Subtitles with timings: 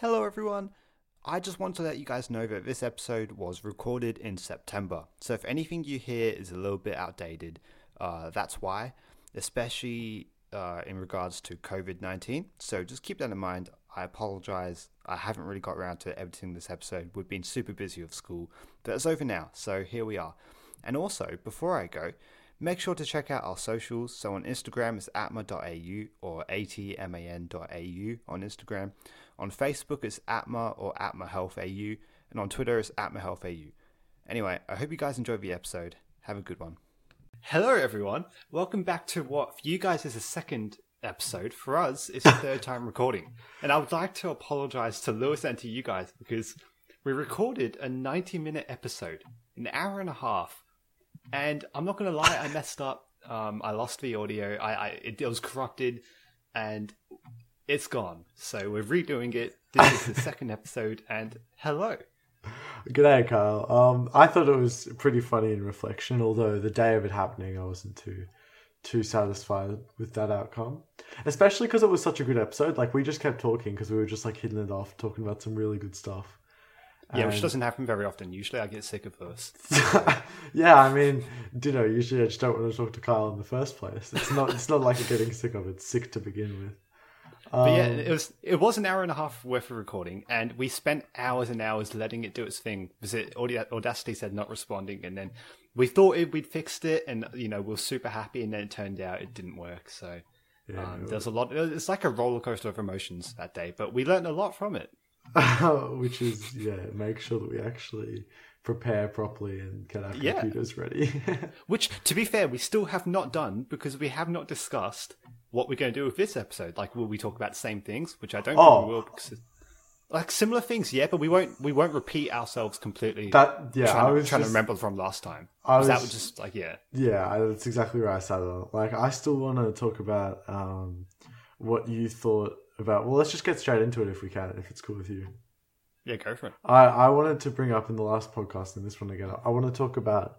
[0.00, 0.70] Hello, everyone.
[1.26, 5.04] I just want to let you guys know that this episode was recorded in September.
[5.20, 7.60] So if anything you hear is a little bit outdated,
[8.00, 8.94] uh, that's why,
[9.34, 12.46] especially uh, in regards to COVID 19.
[12.58, 13.68] So just keep that in mind.
[13.94, 14.88] I apologize.
[15.04, 17.10] I haven't really got around to editing this episode.
[17.14, 18.50] We've been super busy with school,
[18.84, 19.50] but it's over now.
[19.52, 20.34] So here we are.
[20.82, 22.12] And also, before I go,
[22.62, 24.14] Make sure to check out our socials.
[24.14, 28.92] So on Instagram, it's atma.au or atman.au on Instagram.
[29.40, 31.98] On Facebook, it's atma or atmahealthau.
[32.30, 33.72] And on Twitter, it's atmahealthau.
[34.28, 35.96] Anyway, I hope you guys enjoyed the episode.
[36.20, 36.76] Have a good one.
[37.40, 38.26] Hello, everyone.
[38.52, 41.52] Welcome back to what for you guys is a second episode.
[41.52, 43.32] For us, it's the third time recording.
[43.62, 46.54] And I would like to apologize to Lewis and to you guys because
[47.02, 49.24] we recorded a 90 minute episode,
[49.56, 50.62] an hour and a half
[51.32, 53.06] and I'm not gonna lie, I messed up.
[53.26, 54.56] Um, I lost the audio.
[54.56, 56.02] I, I it, it, was corrupted,
[56.54, 56.92] and
[57.70, 58.24] it's gone.
[58.34, 59.56] So we're redoing it.
[59.72, 61.98] This is the second episode, and hello.
[62.88, 63.70] G'day, Kyle.
[63.70, 66.20] Um, I thought it was pretty funny in reflection.
[66.20, 68.26] Although the day of it happening, I wasn't too
[68.82, 70.82] too satisfied with that outcome.
[71.26, 72.76] Especially because it was such a good episode.
[72.76, 75.40] Like we just kept talking because we were just like hitting it off, talking about
[75.40, 76.38] some really good stuff.
[77.14, 78.32] Yeah, which doesn't happen very often.
[78.32, 79.52] Usually I get sick of those.
[80.54, 81.24] yeah, I mean,
[81.62, 84.12] you know, usually I just don't want to talk to Kyle in the first place.
[84.12, 85.70] It's not it's not like getting sick of it.
[85.70, 86.74] It's sick to begin with.
[87.52, 89.76] Um, but yeah, um, it was it was an hour and a half worth of
[89.76, 92.90] recording, and we spent hours and hours letting it do its thing.
[93.00, 95.32] Was it Audacity said not responding, and then
[95.74, 98.62] we thought it, we'd fixed it, and you know we are super happy, and then
[98.62, 99.90] it turned out it didn't work.
[99.90, 100.20] So
[100.68, 101.52] yeah, um, there's a lot.
[101.52, 104.76] It's like a roller coaster of emotions that day, but we learned a lot from
[104.76, 104.90] it.
[105.98, 108.24] which is yeah, make sure that we actually
[108.62, 110.40] prepare properly and get our yeah.
[110.40, 111.22] computers ready.
[111.66, 115.16] which, to be fair, we still have not done because we have not discussed
[115.50, 116.76] what we're going to do with this episode.
[116.76, 118.16] Like, will we talk about the same things?
[118.20, 118.80] Which I don't oh.
[118.80, 119.02] think we will.
[119.02, 119.34] Because,
[120.10, 121.60] like similar things, yeah, but we won't.
[121.60, 123.30] We won't repeat ourselves completely.
[123.30, 125.48] That yeah, trying, I was trying just, to remember from last time.
[125.64, 127.38] I was that was just like yeah, yeah.
[127.38, 128.70] That's exactly where I started.
[128.72, 131.06] Like, I still want to talk about um,
[131.58, 133.06] what you thought about.
[133.06, 135.28] Well, let's just get straight into it if we can, if it's cool with you.
[136.04, 136.54] Yeah, go for it.
[136.64, 139.30] I, I wanted to bring up in the last podcast and this one again.
[139.44, 140.38] I want to talk about,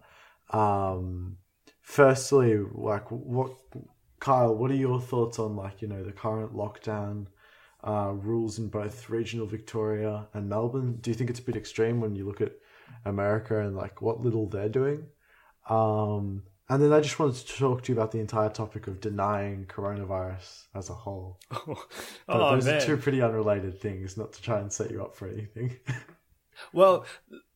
[0.50, 1.36] um,
[1.80, 3.52] firstly, like what,
[4.18, 7.26] Kyle, what are your thoughts on like you know the current lockdown
[7.84, 10.98] uh, rules in both regional Victoria and Melbourne?
[11.00, 12.52] Do you think it's a bit extreme when you look at
[13.04, 15.06] America and like what little they're doing?
[15.68, 19.00] Um, and then I just wanted to talk to you about the entire topic of
[19.00, 21.38] denying coronavirus as a whole.
[22.28, 22.76] Oh, oh those man.
[22.76, 25.76] are two pretty unrelated things, not to try and set you up for anything.
[26.72, 27.04] well,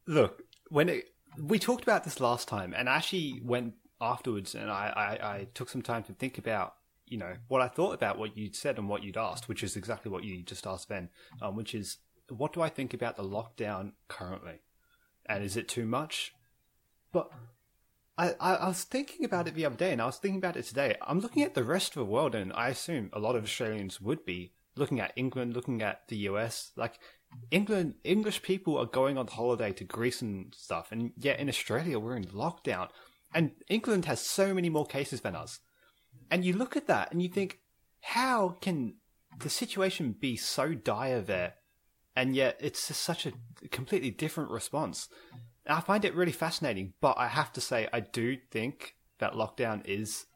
[0.07, 4.71] look, when it, we talked about this last time, and I actually went afterwards and
[4.71, 6.75] I, I, I took some time to think about
[7.07, 9.77] you know what I thought about what you'd said and what you'd asked, which is
[9.77, 11.09] exactly what you just asked Ben,
[11.41, 14.61] um, which is what do I think about the lockdown currently,
[15.27, 16.35] and is it too much?
[17.13, 17.31] But
[18.19, 20.65] I, I, was thinking about it the other day, and I was thinking about it
[20.65, 20.97] today.
[21.07, 24.01] I'm looking at the rest of the world, and I assume a lot of Australians
[24.01, 26.73] would be looking at England, looking at the US.
[26.77, 26.99] Like
[27.51, 31.99] England, English people are going on holiday to Greece and stuff, and yet in Australia
[31.99, 32.89] we're in lockdown,
[33.35, 35.61] and England has so many more cases than us.
[36.31, 37.61] And you look at that, and you think,
[38.01, 38.95] how can
[39.39, 41.55] the situation be so dire there,
[42.15, 43.33] and yet it's just such a
[43.71, 45.09] completely different response?
[45.69, 49.85] I find it really fascinating, but I have to say, I do think that lockdown
[49.85, 50.27] is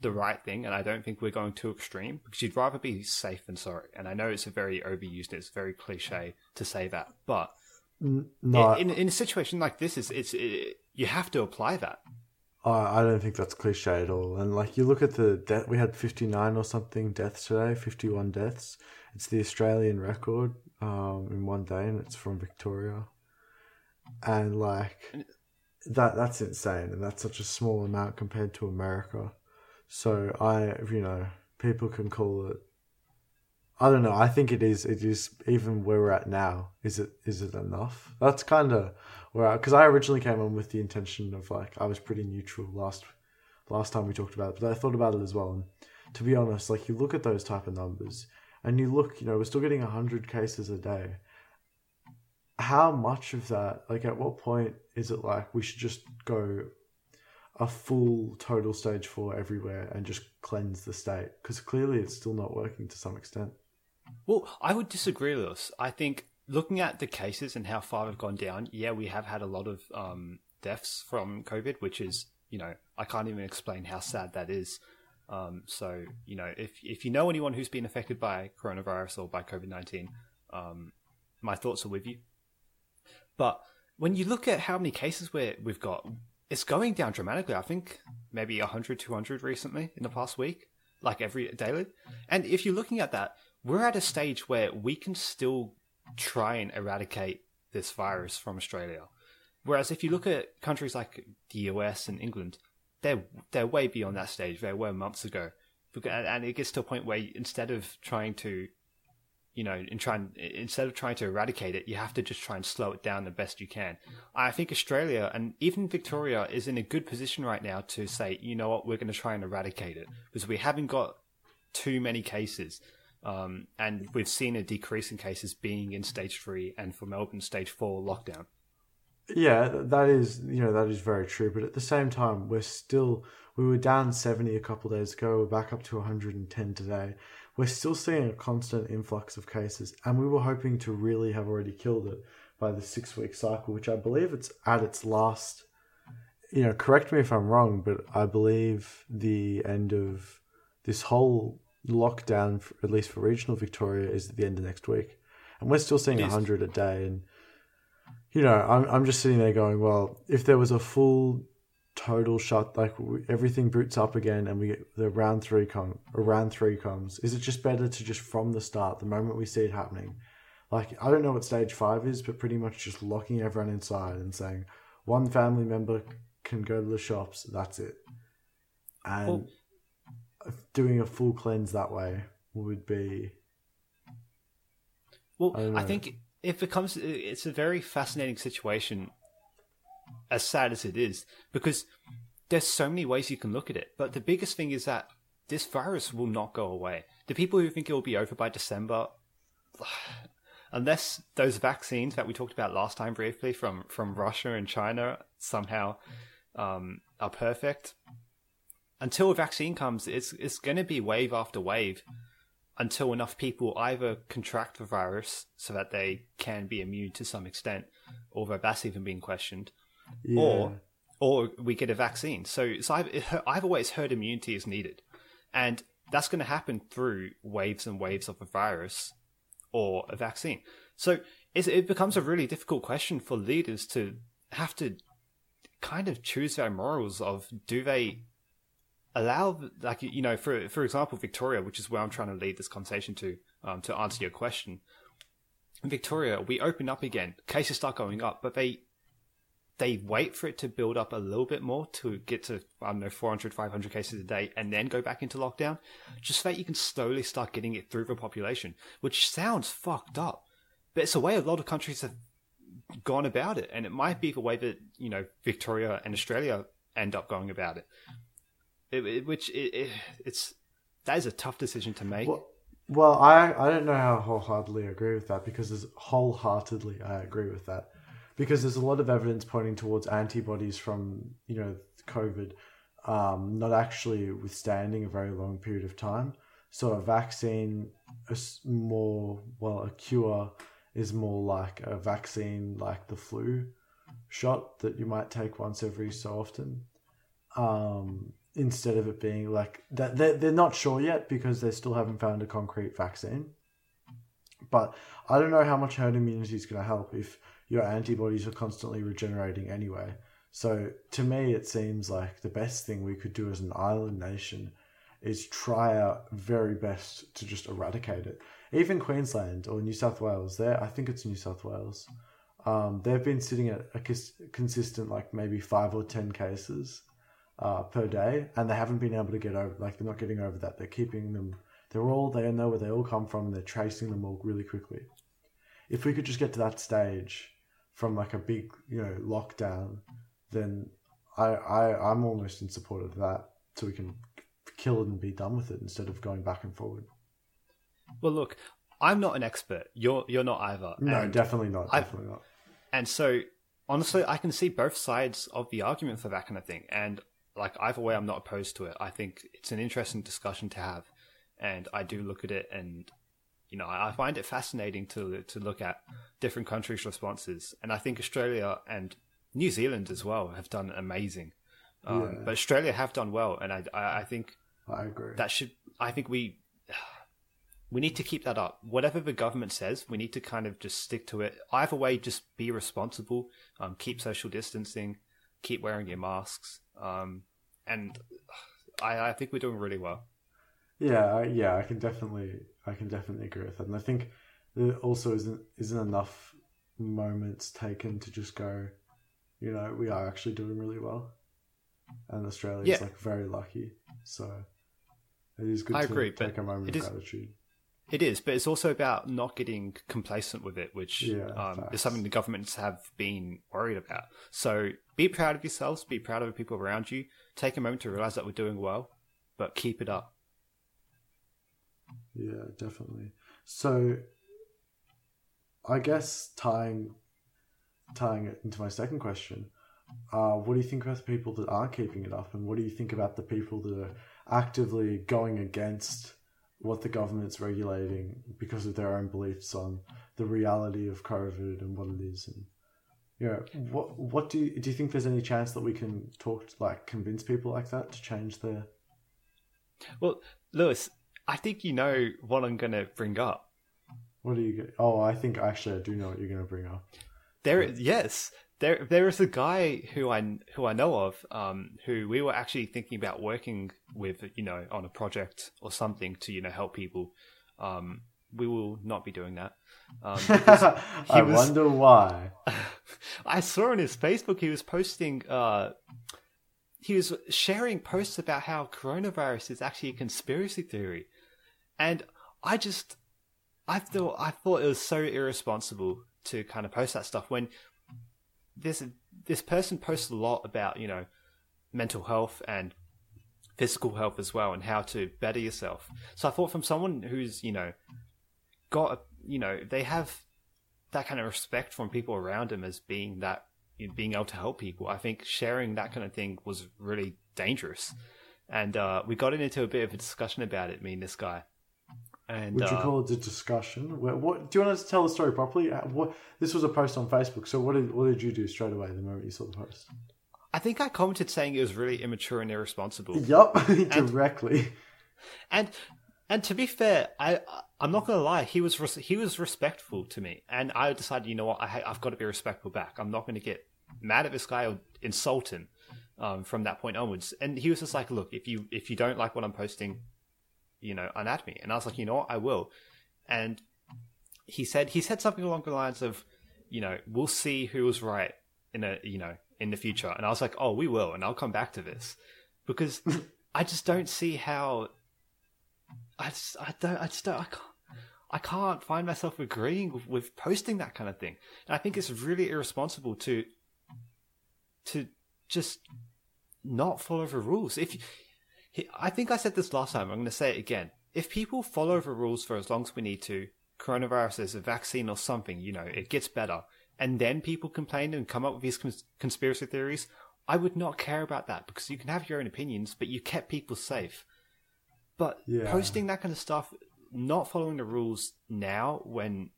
[0.00, 3.02] the right thing, and I don't think we're going too extreme because you'd rather be
[3.02, 3.88] safe than sorry.
[3.94, 7.52] And I know it's a very overused, it's very cliche to say that, but
[8.00, 12.00] no, in, in a situation like this, it's, it's it, you have to apply that.
[12.64, 14.36] I don't think that's cliche at all.
[14.36, 17.74] And like you look at the death, we had fifty nine or something deaths today,
[17.74, 18.78] fifty one deaths.
[19.14, 23.04] It's the Australian record um, in one day, and it's from Victoria
[24.22, 25.14] and like
[25.86, 29.32] that that's insane and that's such a small amount compared to america.
[29.88, 31.26] So i you know
[31.58, 32.56] people can call it
[33.80, 36.98] i don't know i think it is it is even where we're at now is
[36.98, 38.14] it is it enough?
[38.20, 38.92] That's kind of
[39.32, 42.24] where because I, I originally came on with the intention of like i was pretty
[42.24, 43.04] neutral last
[43.68, 45.52] last time we talked about it but i thought about it as well.
[45.52, 45.64] And
[46.14, 48.26] to be honest like you look at those type of numbers
[48.64, 51.16] and you look you know we're still getting 100 cases a day
[52.60, 56.64] how much of that, like at what point is it like we should just go
[57.58, 61.28] a full total stage four everywhere and just cleanse the state?
[61.42, 63.50] Because clearly it's still not working to some extent.
[64.26, 65.72] Well, I would disagree with this.
[65.78, 69.26] I think looking at the cases and how far they've gone down, yeah, we have
[69.26, 73.44] had a lot of um, deaths from COVID, which is, you know, I can't even
[73.44, 74.80] explain how sad that is.
[75.28, 79.28] Um, so, you know, if if you know anyone who's been affected by coronavirus or
[79.28, 80.08] by COVID nineteen,
[80.52, 80.92] um,
[81.40, 82.18] my thoughts are with you.
[83.40, 83.58] But
[83.96, 86.06] when you look at how many cases we we've got,
[86.50, 87.54] it's going down dramatically.
[87.54, 87.98] I think
[88.30, 90.66] maybe 100, 200 recently in the past week,
[91.00, 91.86] like every daily.
[92.28, 95.72] And if you're looking at that, we're at a stage where we can still
[96.18, 97.40] try and eradicate
[97.72, 99.04] this virus from Australia.
[99.64, 102.58] Whereas if you look at countries like the US and England,
[103.00, 104.60] they're they're way beyond that stage.
[104.60, 105.52] They were months ago,
[106.04, 108.68] and it gets to a point where instead of trying to,
[109.60, 112.56] you know, in trying instead of trying to eradicate it, you have to just try
[112.56, 113.98] and slow it down the best you can.
[114.34, 118.38] I think Australia and even Victoria is in a good position right now to say,
[118.40, 121.16] you know what, we're going to try and eradicate it because we haven't got
[121.74, 122.80] too many cases.
[123.22, 127.42] Um, and we've seen a decrease in cases being in stage three and for Melbourne,
[127.42, 128.46] stage four lockdown.
[129.36, 131.50] Yeah, that is you know that is very true.
[131.52, 135.36] But at the same time, we're still we were down seventy a couple days ago.
[135.36, 137.14] We're back up to one hundred and ten today.
[137.60, 141.46] We're still seeing a constant influx of cases, and we were hoping to really have
[141.46, 142.24] already killed it
[142.58, 145.64] by the six week cycle, which I believe it's at its last.
[146.50, 150.40] You know, correct me if I'm wrong, but I believe the end of
[150.84, 154.88] this whole lockdown, for, at least for regional Victoria, is at the end of next
[154.88, 155.18] week,
[155.60, 157.24] and we're still seeing hundred a day and
[158.32, 161.42] you know, I'm I'm just sitting there going, well, if there was a full
[161.94, 162.94] total shut, like
[163.28, 167.34] everything boots up again, and we get the round three come, round three comes, is
[167.34, 170.16] it just better to just from the start, the moment we see it happening,
[170.70, 174.16] like I don't know what stage five is, but pretty much just locking everyone inside
[174.16, 174.64] and saying
[175.04, 176.02] one family member
[176.44, 177.96] can go to the shops, that's it,
[179.04, 179.46] and well,
[180.72, 182.22] doing a full cleanse that way
[182.54, 183.32] would be.
[185.38, 189.10] Well, I, I think it becomes it's a very fascinating situation
[190.30, 191.84] as sad as it is because
[192.48, 193.92] there's so many ways you can look at it.
[193.96, 195.08] But the biggest thing is that
[195.48, 197.04] this virus will not go away.
[197.26, 199.08] The people who think it will be over by december
[200.72, 205.18] unless those vaccines that we talked about last time briefly from from russia and china
[205.38, 205.96] somehow
[206.54, 207.94] um, are perfect.
[209.00, 212.02] Until a vaccine comes it's it's going to be wave after wave
[212.78, 217.46] until enough people either contract the virus so that they can be immune to some
[217.46, 217.84] extent,
[218.32, 219.70] although that's even being questioned,
[220.24, 220.40] yeah.
[220.40, 220.80] or
[221.20, 222.46] or we get a vaccine.
[222.46, 225.02] So, so I've, either way, it's herd immunity is needed,
[225.52, 229.12] and that's going to happen through waves and waves of a virus
[229.72, 230.62] or a vaccine.
[230.96, 231.18] So
[231.54, 234.16] it becomes a really difficult question for leaders to
[234.52, 234.96] have to
[235.80, 238.24] kind of choose their morals of do they
[239.14, 242.58] allow like you know for for example Victoria which is where I'm trying to lead
[242.58, 244.80] this conversation to um, to answer your question
[245.82, 248.82] in Victoria we open up again cases start going up but they
[249.80, 252.92] they wait for it to build up a little bit more to get to I
[252.92, 255.78] don't know 400 500 cases a day and then go back into lockdown
[256.20, 260.18] just so that you can slowly start getting it through the population which sounds fucked
[260.18, 260.44] up
[260.94, 262.14] but it's a way a lot of countries have
[263.04, 263.70] gone about it.
[263.72, 266.64] And it might be the way that you know Victoria and Australia
[266.96, 267.86] end up going about it.
[268.90, 269.90] It, it, which it,
[270.24, 270.54] it's
[271.04, 272.28] that is a tough decision to make.
[272.28, 272.46] Well,
[272.88, 277.22] well, I I don't know how wholeheartedly I agree with that because there's wholeheartedly I
[277.22, 277.90] agree with that
[278.40, 281.76] because there's a lot of evidence pointing towards antibodies from you know
[282.06, 282.52] COVID
[283.06, 286.32] um, not actually withstanding a very long period of time.
[286.70, 287.90] So a vaccine
[288.30, 290.50] is more well a cure
[290.94, 293.66] is more like a vaccine like the flu
[294.30, 296.80] shot that you might take once every so often.
[297.56, 301.92] Um, instead of it being like that they're, they're not sure yet because they still
[301.92, 303.50] haven't found a concrete vaccine
[304.72, 304.96] but
[305.28, 307.38] i don't know how much herd immunity is going to help if
[307.70, 310.12] your antibodies are constantly regenerating anyway
[310.50, 314.18] so to me it seems like the best thing we could do as an island
[314.18, 314.70] nation
[315.22, 320.58] is try our very best to just eradicate it even queensland or new south wales
[320.58, 322.06] there i think it's new south wales
[322.66, 324.00] um, they've been sitting at a
[324.52, 327.00] consistent like maybe five or ten cases
[327.60, 329.74] uh, per day, and they haven't been able to get over.
[329.78, 330.78] Like they're not getting over that.
[330.78, 331.56] They're keeping them.
[331.90, 332.30] They're all.
[332.30, 333.46] They know where they all come from.
[333.46, 335.00] And they're tracing them all really quickly.
[335.88, 337.49] If we could just get to that stage
[338.00, 339.98] from like a big, you know, lockdown,
[340.50, 340.88] then
[341.36, 343.50] I, I I'm almost in support of that.
[343.76, 344.14] So we can
[344.78, 347.04] kill it and be done with it instead of going back and forward.
[348.22, 348.56] Well, look,
[349.02, 349.88] I'm not an expert.
[349.92, 350.94] You're you're not either.
[350.98, 351.92] No, definitely not.
[351.92, 352.42] Definitely I've, not.
[352.94, 353.40] And so
[353.86, 356.84] honestly, I can see both sides of the argument for that kind of thing.
[356.88, 357.20] And
[357.54, 358.96] like either way, I'm not opposed to it.
[358.98, 361.04] I think it's an interesting discussion to have,
[361.58, 363.10] and I do look at it, and
[363.70, 366.00] you know, I find it fascinating to to look at
[366.40, 369.14] different countries' responses, and I think Australia and
[369.54, 371.52] New Zealand as well have done amazing.
[372.04, 372.38] Um, yeah.
[372.44, 374.56] But Australia have done well, and I, I, I think
[374.88, 375.70] I agree that should.
[376.00, 376.58] I think we
[377.90, 378.78] we need to keep that up.
[378.82, 381.58] Whatever the government says, we need to kind of just stick to it.
[381.72, 385.16] Either way, just be responsible, um, keep social distancing,
[385.62, 387.42] keep wearing your masks, um,
[387.86, 388.18] and
[389.02, 390.24] I, I think we're doing really well.
[391.00, 392.60] Yeah, yeah, I can definitely,
[392.90, 394.30] I can definitely agree with that, and I think
[394.76, 396.54] there also isn't isn't enough
[396.98, 398.86] moments taken to just go,
[399.60, 401.30] you know, we are actually doing really well,
[402.28, 403.06] and Australia is Yeah.
[403.06, 403.92] like very lucky.
[404.24, 404.64] So
[405.58, 407.54] it is good I to agree, take a moment of is- gratitude.
[408.10, 412.00] It is, but it's also about not getting complacent with it, which Yeah, um, is
[412.00, 414.24] something the governments have been worried about.
[414.50, 417.26] So be proud of yourselves, be proud of the people around you.
[417.54, 419.10] Take a moment to realize that we're doing well,
[419.58, 420.34] but keep it up.
[422.40, 423.32] Yeah, definitely.
[423.64, 424.16] So,
[425.86, 427.14] I guess tying
[428.14, 429.66] tying it into my second question,
[430.32, 432.76] uh, what do you think about the people that are keeping it up, and what
[432.78, 434.14] do you think about the people that are
[434.50, 436.34] actively going against
[436.78, 440.00] what the government's regulating because of their own beliefs on
[440.36, 442.64] the reality of COVID and what it is, and
[443.38, 443.56] yeah,
[443.90, 446.74] what what do you, do you think there's any chance that we can talk to,
[446.80, 448.86] like convince people like that to change their
[450.20, 450.40] Well,
[450.72, 451.10] Lewis,
[451.52, 453.60] I think you know what I'm going to bring up.
[454.42, 454.92] what do you?
[454.98, 457.02] Oh, I think actually I do know what you're going to bring up.
[457.64, 462.28] There, yes, there, there is a guy who I who I know of, um, who
[462.28, 466.52] we were actually thinking about working with, you know, on a project or something to,
[466.52, 467.32] you know, help people.
[467.78, 468.22] Um,
[468.60, 469.72] we will not be doing that.
[470.22, 470.38] Um,
[471.30, 472.52] I was- wonder why.
[473.56, 475.90] I saw on his Facebook he was posting, uh,
[477.00, 481.26] he was sharing posts about how coronavirus is actually a conspiracy theory,
[482.00, 482.24] and
[482.64, 483.16] I just,
[483.86, 487.68] I thought, I thought it was so irresponsible to kind of post that stuff when
[488.76, 489.04] this
[489.44, 491.26] this person posts a lot about you know
[491.92, 492.94] mental health and
[493.76, 496.08] physical health as well and how to better yourself.
[496.34, 497.92] So I thought from someone who's you know
[498.88, 500.42] got a, you know they have
[501.12, 503.66] that kind of respect from people around him as being that
[503.98, 505.08] you know, being able to help people.
[505.08, 508.14] I think sharing that kind of thing was really dangerous,
[508.68, 511.02] and uh, we got into a bit of a discussion about it.
[511.02, 511.64] Me and this guy,
[512.50, 514.20] and Would you uh, call it a discussion?
[514.20, 515.92] Where, what do you want us to tell the story properly?
[515.92, 517.68] Uh, What this was a post on Facebook.
[517.68, 520.08] So what did what did you do straight away the moment you saw the post?
[520.74, 523.38] I think I commented saying it was really immature and irresponsible.
[523.38, 524.92] Yup, directly.
[525.70, 525.90] And
[526.48, 527.60] and to be fair, I
[528.00, 528.64] I'm not gonna lie.
[528.64, 531.86] He was res- he was respectful to me, and I decided, you know what, I
[531.86, 533.18] ha- I've got to be respectful back.
[533.18, 533.86] I'm not going to get
[534.20, 535.88] mad at this guy or insult him
[536.38, 537.54] um, from that point onwards.
[537.60, 540.20] And he was just like, look, if you if you don't like what I'm posting,
[541.00, 541.30] you know,
[541.66, 541.76] me.
[541.82, 542.90] And I was like, you know what, I will.
[543.48, 543.80] And
[544.66, 546.44] he said he said something along the lines of,
[546.88, 548.54] you know, we'll see who was right
[548.94, 550.32] in a you know in the future.
[550.36, 552.36] And I was like, oh, we will, and I'll come back to this
[552.86, 553.22] because
[553.74, 555.08] I just don't see how
[556.40, 557.82] I just, I don't, I just don't, I can't,
[558.50, 561.56] I can't find myself agreeing with, with posting that kind of thing.
[561.86, 563.64] And I think it's really irresponsible to,
[565.06, 565.26] to
[565.68, 566.00] just
[566.82, 567.98] not follow the rules.
[567.98, 568.16] If
[568.90, 571.10] he- I think I said this last time, I'm going to say it again.
[571.34, 573.68] If people follow the rules for as long as we need to,
[573.98, 576.82] coronavirus is a vaccine or something, you know, it gets better,
[577.18, 580.26] and then people complain and come up with these cons- conspiracy theories,
[580.66, 583.40] I would not care about that because you can have your own opinions, but you
[583.40, 584.44] kept people safe.
[585.36, 585.90] But Yeah.
[585.90, 586.92] posting that kind of stuff,
[587.32, 589.70] not following the rules now when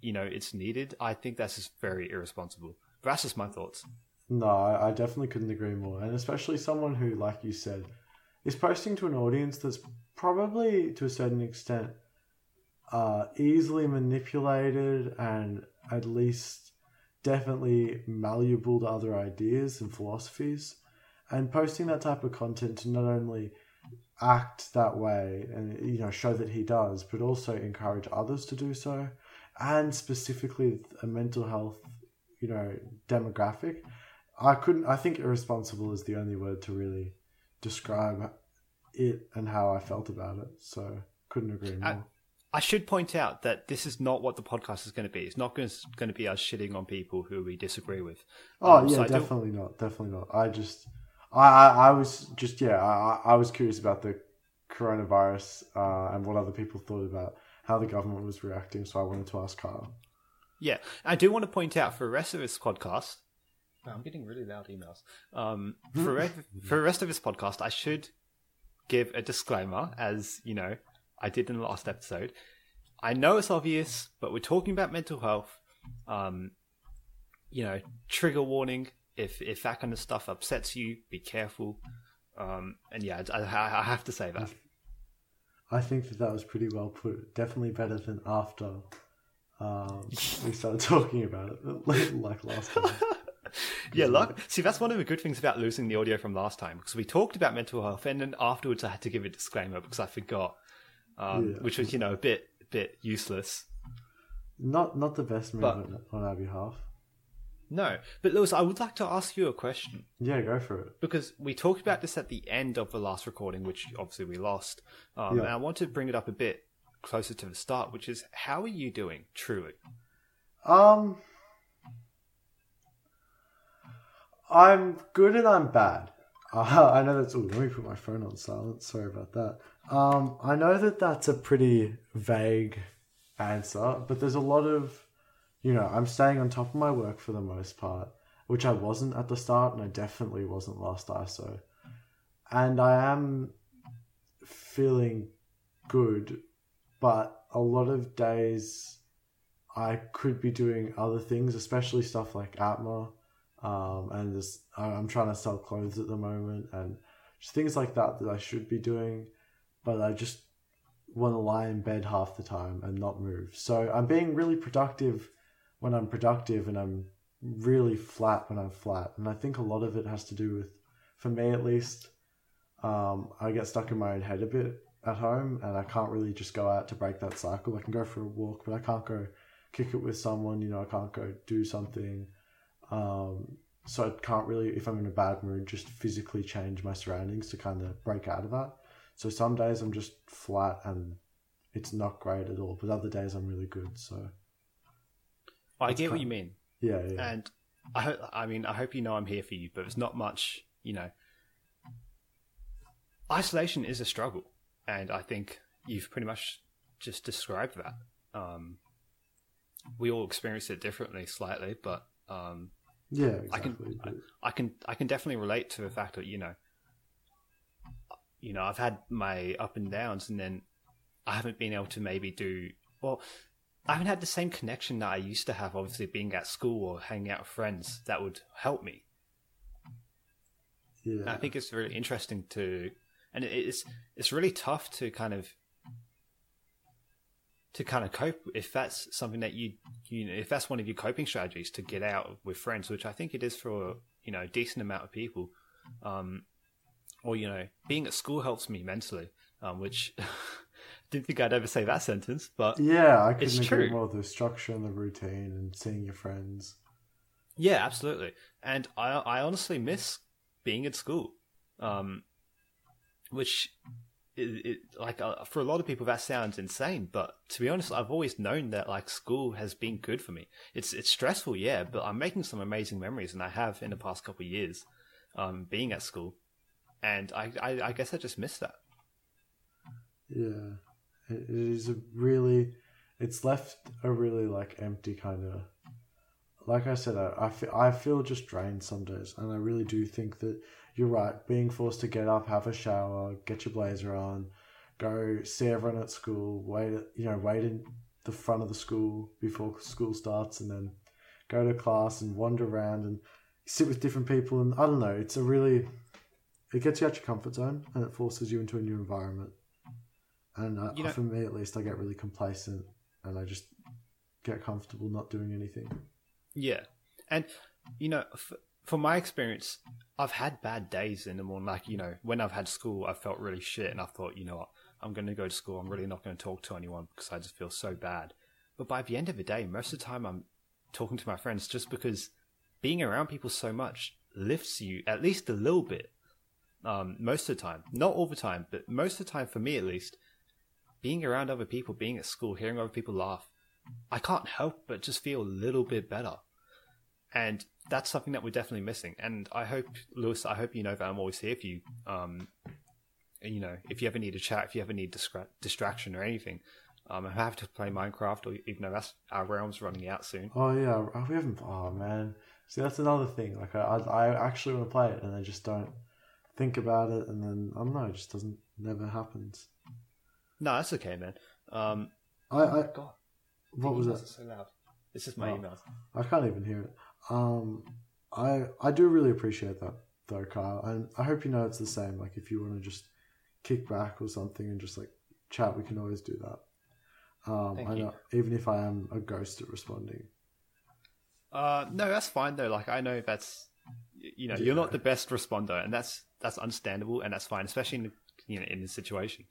[0.00, 2.76] you know it's needed, I think that's just very irresponsible.
[3.02, 3.84] But that's just my thoughts.
[4.28, 6.02] No, I, I definitely couldn't agree more.
[6.02, 7.84] And especially someone who, like you said,
[8.44, 9.78] is posting to an audience that's
[10.16, 11.90] probably to a certain extent
[12.92, 16.72] uh, easily manipulated and at least
[17.22, 20.76] definitely malleable to other ideas and philosophies.
[21.30, 23.50] And posting that type of content to not only
[24.20, 28.54] act that way and you know show that he does, but also encourage others to
[28.54, 29.08] do so,
[29.58, 31.78] and specifically a mental health
[32.40, 32.76] you know
[33.08, 33.78] demographic.
[34.38, 34.86] I couldn't.
[34.86, 37.14] I think irresponsible is the only word to really
[37.68, 38.30] describe
[38.92, 40.48] it and how I felt about it.
[40.60, 41.88] So couldn't agree more.
[41.88, 42.02] I-
[42.56, 45.22] I should point out that this is not what the podcast is going to be.
[45.24, 48.22] It's not going to, going to be us shitting on people who we disagree with.
[48.62, 49.76] oh Um, so yeah, don't- definitely not.
[49.76, 50.28] Definitely not.
[50.32, 50.86] I just,
[51.32, 54.20] I, I, I was just yeah, I, I was curious about the
[54.70, 58.84] coronavirus uh, and what other people thought about how the government was reacting.
[58.84, 59.92] So I wanted to ask Kyle.
[60.60, 63.16] Yeah, I do want to point out for the rest of this podcast.
[63.86, 65.02] I'm getting really loud emails.
[65.32, 66.30] Um, for re-
[66.62, 68.08] for the rest of this podcast, I should
[68.88, 70.76] give a disclaimer, as you know,
[71.20, 72.32] I did in the last episode.
[73.02, 75.58] I know it's obvious, but we're talking about mental health.
[76.08, 76.52] Um,
[77.50, 78.88] you know, trigger warning.
[79.16, 81.80] If if that kind of stuff upsets you, be careful.
[82.36, 84.50] Um, and yeah, I, I I have to say that.
[85.70, 87.34] I think that that was pretty well put.
[87.34, 88.74] Definitely better than after
[89.60, 90.08] um,
[90.44, 92.84] we started talking about it, like last time.
[93.92, 96.58] yeah, like, see, that's one of the good things about losing the audio from last
[96.58, 99.28] time because we talked about mental health, and then afterwards I had to give a
[99.28, 100.56] disclaimer because I forgot,
[101.18, 101.56] um, Yeah.
[101.62, 103.64] which was you know a bit bit useless.
[104.58, 106.74] Not not the best move But- on, on our behalf.
[107.70, 111.00] No, but Lewis, I would like to ask you a question Yeah, go for it.
[111.00, 114.36] because we talked about this at the end of the last recording, which obviously we
[114.36, 114.82] lost,
[115.16, 115.44] um, Yeah.
[115.44, 116.66] and I want to bring it up a bit
[117.02, 119.72] closer to the start, which is how are you doing, truly?
[120.66, 121.16] Um,
[124.50, 126.10] I'm good and I'm bad.
[126.52, 127.34] Uh, I know that's.
[127.34, 128.82] Oh, let me put my phone on silent.
[128.82, 129.58] Sorry about that.
[129.90, 132.78] Um, I know that that's a pretty vague
[133.38, 135.04] answer, but there's a lot of,
[135.62, 138.08] you know, I'm staying on top of my work for the most part,
[138.46, 141.58] which I wasn't at the start, and I definitely wasn't last ISO.
[142.50, 143.50] And I am
[144.44, 145.28] feeling
[145.88, 146.40] good,
[147.00, 148.98] but a lot of days
[149.76, 153.08] I could be doing other things, especially stuff like Atma.
[153.64, 154.44] Um, and
[154.76, 156.98] I'm trying to sell clothes at the moment and
[157.40, 159.26] just things like that that I should be doing,
[159.84, 160.40] but I just
[161.14, 163.50] want to lie in bed half the time and not move.
[163.54, 165.30] So I'm being really productive
[165.78, 167.06] when I'm productive and I'm
[167.42, 169.12] really flat when I'm flat.
[169.16, 170.70] And I think a lot of it has to do with,
[171.16, 172.08] for me at least,
[172.82, 176.10] um, I get stuck in my own head a bit at home and I can't
[176.10, 177.76] really just go out to break that cycle.
[177.78, 179.26] I can go for a walk, but I can't go
[179.72, 182.26] kick it with someone, you know, I can't go do something.
[182.90, 186.92] Um, so I can't really, if I'm in a bad mood, just physically change my
[186.92, 188.72] surroundings to kind of break out of that.
[189.14, 191.16] So some days I'm just flat and
[191.74, 193.90] it's not great at all, but other days I'm really good.
[193.94, 194.28] So
[195.80, 196.54] I get what kind- you mean.
[196.80, 197.50] yeah, yeah, And
[197.94, 200.16] I hope, I mean, I hope you know I'm here for you, but it's not
[200.16, 201.10] much, you know.
[203.30, 204.44] Isolation is a struggle,
[204.86, 206.62] and I think you've pretty much
[207.00, 207.94] just described that.
[208.38, 208.78] Um,
[209.98, 212.70] we all experience it differently, slightly, but um,
[213.10, 214.12] yeah, I can, exactly.
[214.42, 216.54] I, I can, I can definitely relate to the fact that you know,
[218.40, 220.62] you know, I've had my up and downs, and then
[221.26, 222.70] I haven't been able to maybe do
[223.00, 223.20] well.
[223.86, 226.84] I haven't had the same connection that I used to have, obviously being at school
[226.84, 229.04] or hanging out with friends that would help me.
[231.04, 232.90] yeah, And I think it's really interesting to,
[233.34, 233.84] and it's
[234.16, 235.48] it's really tough to kind of
[237.74, 239.72] to kind of cope if that's something that you
[240.08, 243.04] you know if that's one of your coping strategies to get out with friends, which
[243.04, 245.50] I think it is for you know a decent amount of people,
[246.02, 246.44] um,
[247.22, 250.14] or you know being at school helps me mentally, um, which
[251.10, 253.90] didn't think I'd ever say that sentence, but yeah, I it's agree true.
[253.90, 254.08] more.
[254.08, 256.76] The structure and the routine and seeing your friends.
[257.56, 258.32] Yeah, absolutely.
[258.62, 260.18] And I I honestly miss
[260.62, 261.34] being at school,
[261.80, 262.22] um,
[263.30, 263.70] which
[264.36, 267.08] it, it like uh, for a lot of people that sounds insane.
[267.10, 270.48] But to be honest, I've always known that like school has been good for me.
[270.74, 273.96] It's it's stressful, yeah, but I'm making some amazing memories, and I have in the
[273.96, 274.84] past couple of years,
[275.36, 276.34] um, being at school,
[277.02, 278.74] and I I, I guess I just miss that.
[280.28, 280.76] Yeah,
[281.28, 282.72] it is a really,
[283.20, 285.62] it's left a really like empty kind of.
[286.66, 289.84] Like I said, I, I, feel, I feel just drained some days, and I really
[289.84, 290.58] do think that
[290.94, 291.34] you're right.
[291.46, 294.46] Being forced to get up, have a shower, get your blazer on,
[294.98, 297.84] go see everyone at school, wait, you know, wait in
[298.24, 300.90] the front of the school before school starts, and then
[301.48, 303.18] go to class and wander around and
[303.66, 305.10] sit with different people, and I don't know.
[305.10, 305.88] It's a really,
[306.72, 308.94] it gets you out of your comfort zone, and it forces you into a new
[308.94, 309.50] environment.
[310.56, 312.84] And You know- for me, at least, I get really complacent
[313.24, 313.64] and I just
[314.44, 315.88] get comfortable not doing anything.
[316.54, 316.84] Yeah,
[317.28, 317.44] and
[317.98, 318.52] you know, f-
[318.84, 319.78] from my experience,
[320.18, 321.66] I've had bad days in the morning.
[321.66, 324.44] Like you know, when I've had school, I felt really shit, and I thought, you
[324.44, 324.68] know what,
[325.00, 325.78] I'm going to go to school.
[325.78, 328.34] I'm really not going to talk to anyone because I just feel so bad.
[328.76, 330.44] But by the end of the day, most of the time, I'm
[330.92, 332.30] talking to my friends just because
[332.82, 336.10] being around people so much lifts you at least a little bit.
[336.84, 339.58] Um, most of the time, not all the time, but most of the time, for
[339.58, 340.18] me at least,
[341.00, 343.48] being around other people, being at school, hearing other people laugh,
[344.10, 346.36] I can't help but just feel a little bit better.
[347.34, 349.14] And that's something that we're definitely missing.
[349.18, 351.80] And I hope, Lewis, I hope you know that I'm always here for you.
[352.06, 352.48] Um,
[353.42, 356.22] you know, if you ever need a chat, if you ever need distra- distraction or
[356.22, 356.60] anything,
[357.10, 360.50] um, I'm happy to play Minecraft, or even though that's our realm's running out soon.
[360.54, 361.60] Oh yeah, oh, we haven't.
[361.62, 362.34] Oh man,
[362.68, 363.58] see that's another thing.
[363.58, 365.90] Like I, I, I actually want to play it, and I just don't
[366.56, 369.66] think about it, and then I don't know, it just doesn't never happens.
[370.60, 371.34] No, that's okay, man.
[371.70, 372.08] Um,
[372.50, 373.10] I, I God,
[373.72, 374.14] what was the it?
[374.16, 374.66] emails are so loud.
[375.12, 375.58] It's just my Oh.
[375.58, 375.78] emails.
[376.14, 376.90] I can't even hear it.
[377.30, 377.84] Um,
[378.32, 379.94] I I do really appreciate that
[380.26, 382.18] though, Kyle, and I hope you know it's the same.
[382.18, 383.08] Like if you want to just
[383.62, 385.10] kick back or something and just like
[385.50, 387.52] chat, we can always do that.
[387.52, 388.12] Um, Thank I you.
[388.32, 390.24] even if I am a ghost at responding.
[391.52, 392.68] Uh, no, that's fine though.
[392.68, 393.68] Like I know that's
[394.18, 397.98] you know you're not the best responder, and that's that's understandable and that's fine, especially
[397.98, 398.12] in the,
[398.46, 399.44] you know in this situation.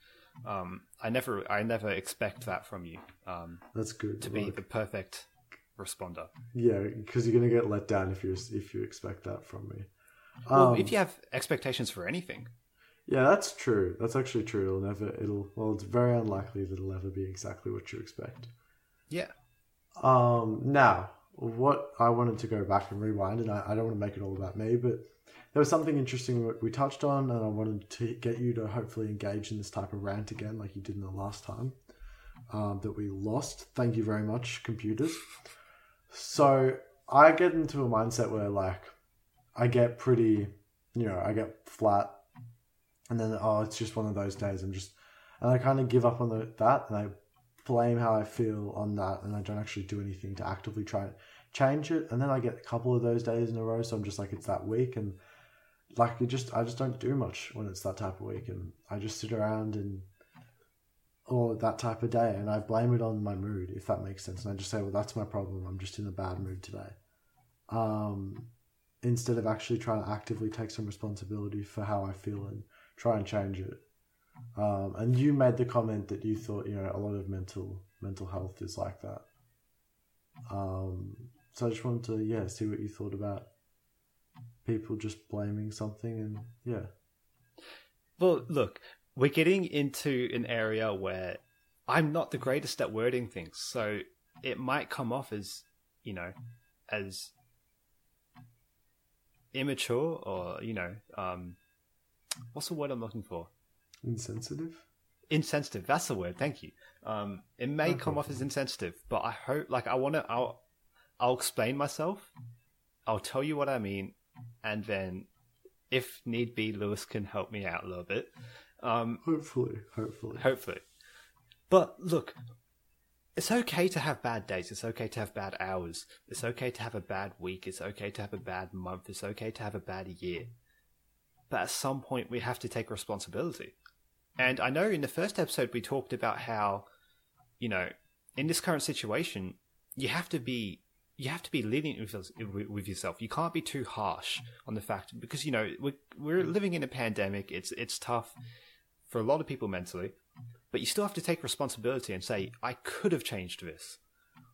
[0.46, 2.98] Um, I never I never expect that from you.
[3.28, 4.22] Um, That's good.
[4.24, 5.28] to be like- the perfect
[5.78, 6.28] responder.
[6.54, 9.84] yeah, because you're gonna get let down if you if you expect that from me.
[10.50, 12.48] Well, Um, if you have expectations for anything,
[13.06, 13.96] Yeah, that's true.
[14.00, 14.66] That's actually true.
[14.68, 15.08] It'll never.
[15.22, 15.52] It'll.
[15.56, 18.48] Well, it's very unlikely that it'll ever be exactly what you expect.
[19.10, 19.28] yeah,
[20.02, 20.62] Um.
[20.64, 24.06] Now, what I wanted to go back and rewind, and I, I don't want to
[24.06, 24.94] make it all about me, but
[25.52, 28.68] there was something interesting we- we touched on, and I wanted to get you to
[28.68, 31.74] hopefully engage in this type of rant again, like you did in the last time
[32.52, 33.66] um, that we lost.
[33.76, 35.14] Thank you very much, computers.
[36.14, 36.78] So
[37.10, 38.84] I get into a mindset where, like,
[39.56, 40.48] I get pretty,
[40.96, 42.12] you know, I get flat,
[43.10, 44.64] and then oh, it's just one of those days.
[44.64, 44.94] I'm just,
[45.42, 47.08] and I kind of give up on the, that, and I
[47.66, 51.04] blame how I feel on that, and I don't actually do anything to actively try
[51.04, 51.14] and
[51.52, 52.08] change it.
[52.12, 54.20] And then I get a couple of those days in a row, so I'm just
[54.20, 55.16] like, it's that week, and
[55.98, 58.72] like it just, I just don't do much when it's that type of week, and
[58.90, 60.02] I just sit around and
[61.28, 64.24] or that type of day, and I blame it on my mood, if that makes
[64.24, 64.46] sense.
[64.46, 65.66] And I just say, well, that's my problem.
[65.66, 66.90] I'm just in a bad mood today.
[67.70, 68.48] Um,
[69.04, 72.64] instead of actually trying to actively take some responsibility for how I feel and
[72.96, 73.80] try and change it.
[74.58, 77.82] Um, and you made the comment that you thought, you know, a lot of mental
[78.02, 79.22] mental health is like that.
[80.52, 81.16] Um,
[81.54, 83.48] so I just wanted to, yeah, see what you thought about
[84.66, 86.88] people just blaming something, and yeah,
[88.20, 88.80] Well, look,
[89.16, 91.38] we're getting into an area where
[91.88, 94.00] I'm not the greatest at wording things, so
[94.42, 95.64] it might come off as,
[96.04, 96.34] you know,
[96.90, 97.32] as
[99.54, 101.56] immature or, you know, um,
[102.54, 103.48] what's the word I'm looking for?
[104.04, 104.84] insensitive.
[105.30, 105.88] Insensitive.
[105.88, 106.38] That's the word.
[106.38, 106.72] Thank you.
[107.06, 110.62] Um, it may come off as insensitive, but I hope, like, I want to, I'll,
[111.20, 112.32] I'll explain myself.
[113.08, 114.14] I'll tell you what I mean,
[114.64, 115.26] and then,
[115.92, 118.28] if need be, Lewis can help me out a little bit.
[118.84, 120.38] Um, Hopefully, hopefully.
[120.42, 120.80] Hopefully.
[121.70, 122.36] But look,
[123.36, 124.70] it's okay to have bad days.
[124.72, 126.06] It's okay to have bad hours.
[126.28, 127.66] It's okay to have a bad week.
[127.66, 129.10] It's okay to have a bad month.
[129.10, 130.48] It's okay to have a bad year.
[131.50, 133.74] But at some point, we have to take responsibility.
[134.38, 136.86] And I know in the first episode, we talked about how,
[137.60, 137.90] you know,
[138.36, 139.56] in this current situation,
[139.96, 140.82] you have to be.
[141.16, 143.22] You have to be lenient with, with yourself.
[143.22, 146.82] You can't be too harsh on the fact because you know we're, we're living in
[146.82, 147.52] a pandemic.
[147.52, 148.34] It's it's tough
[149.14, 150.12] for a lot of people mentally,
[150.72, 154.00] but you still have to take responsibility and say, I could have changed this.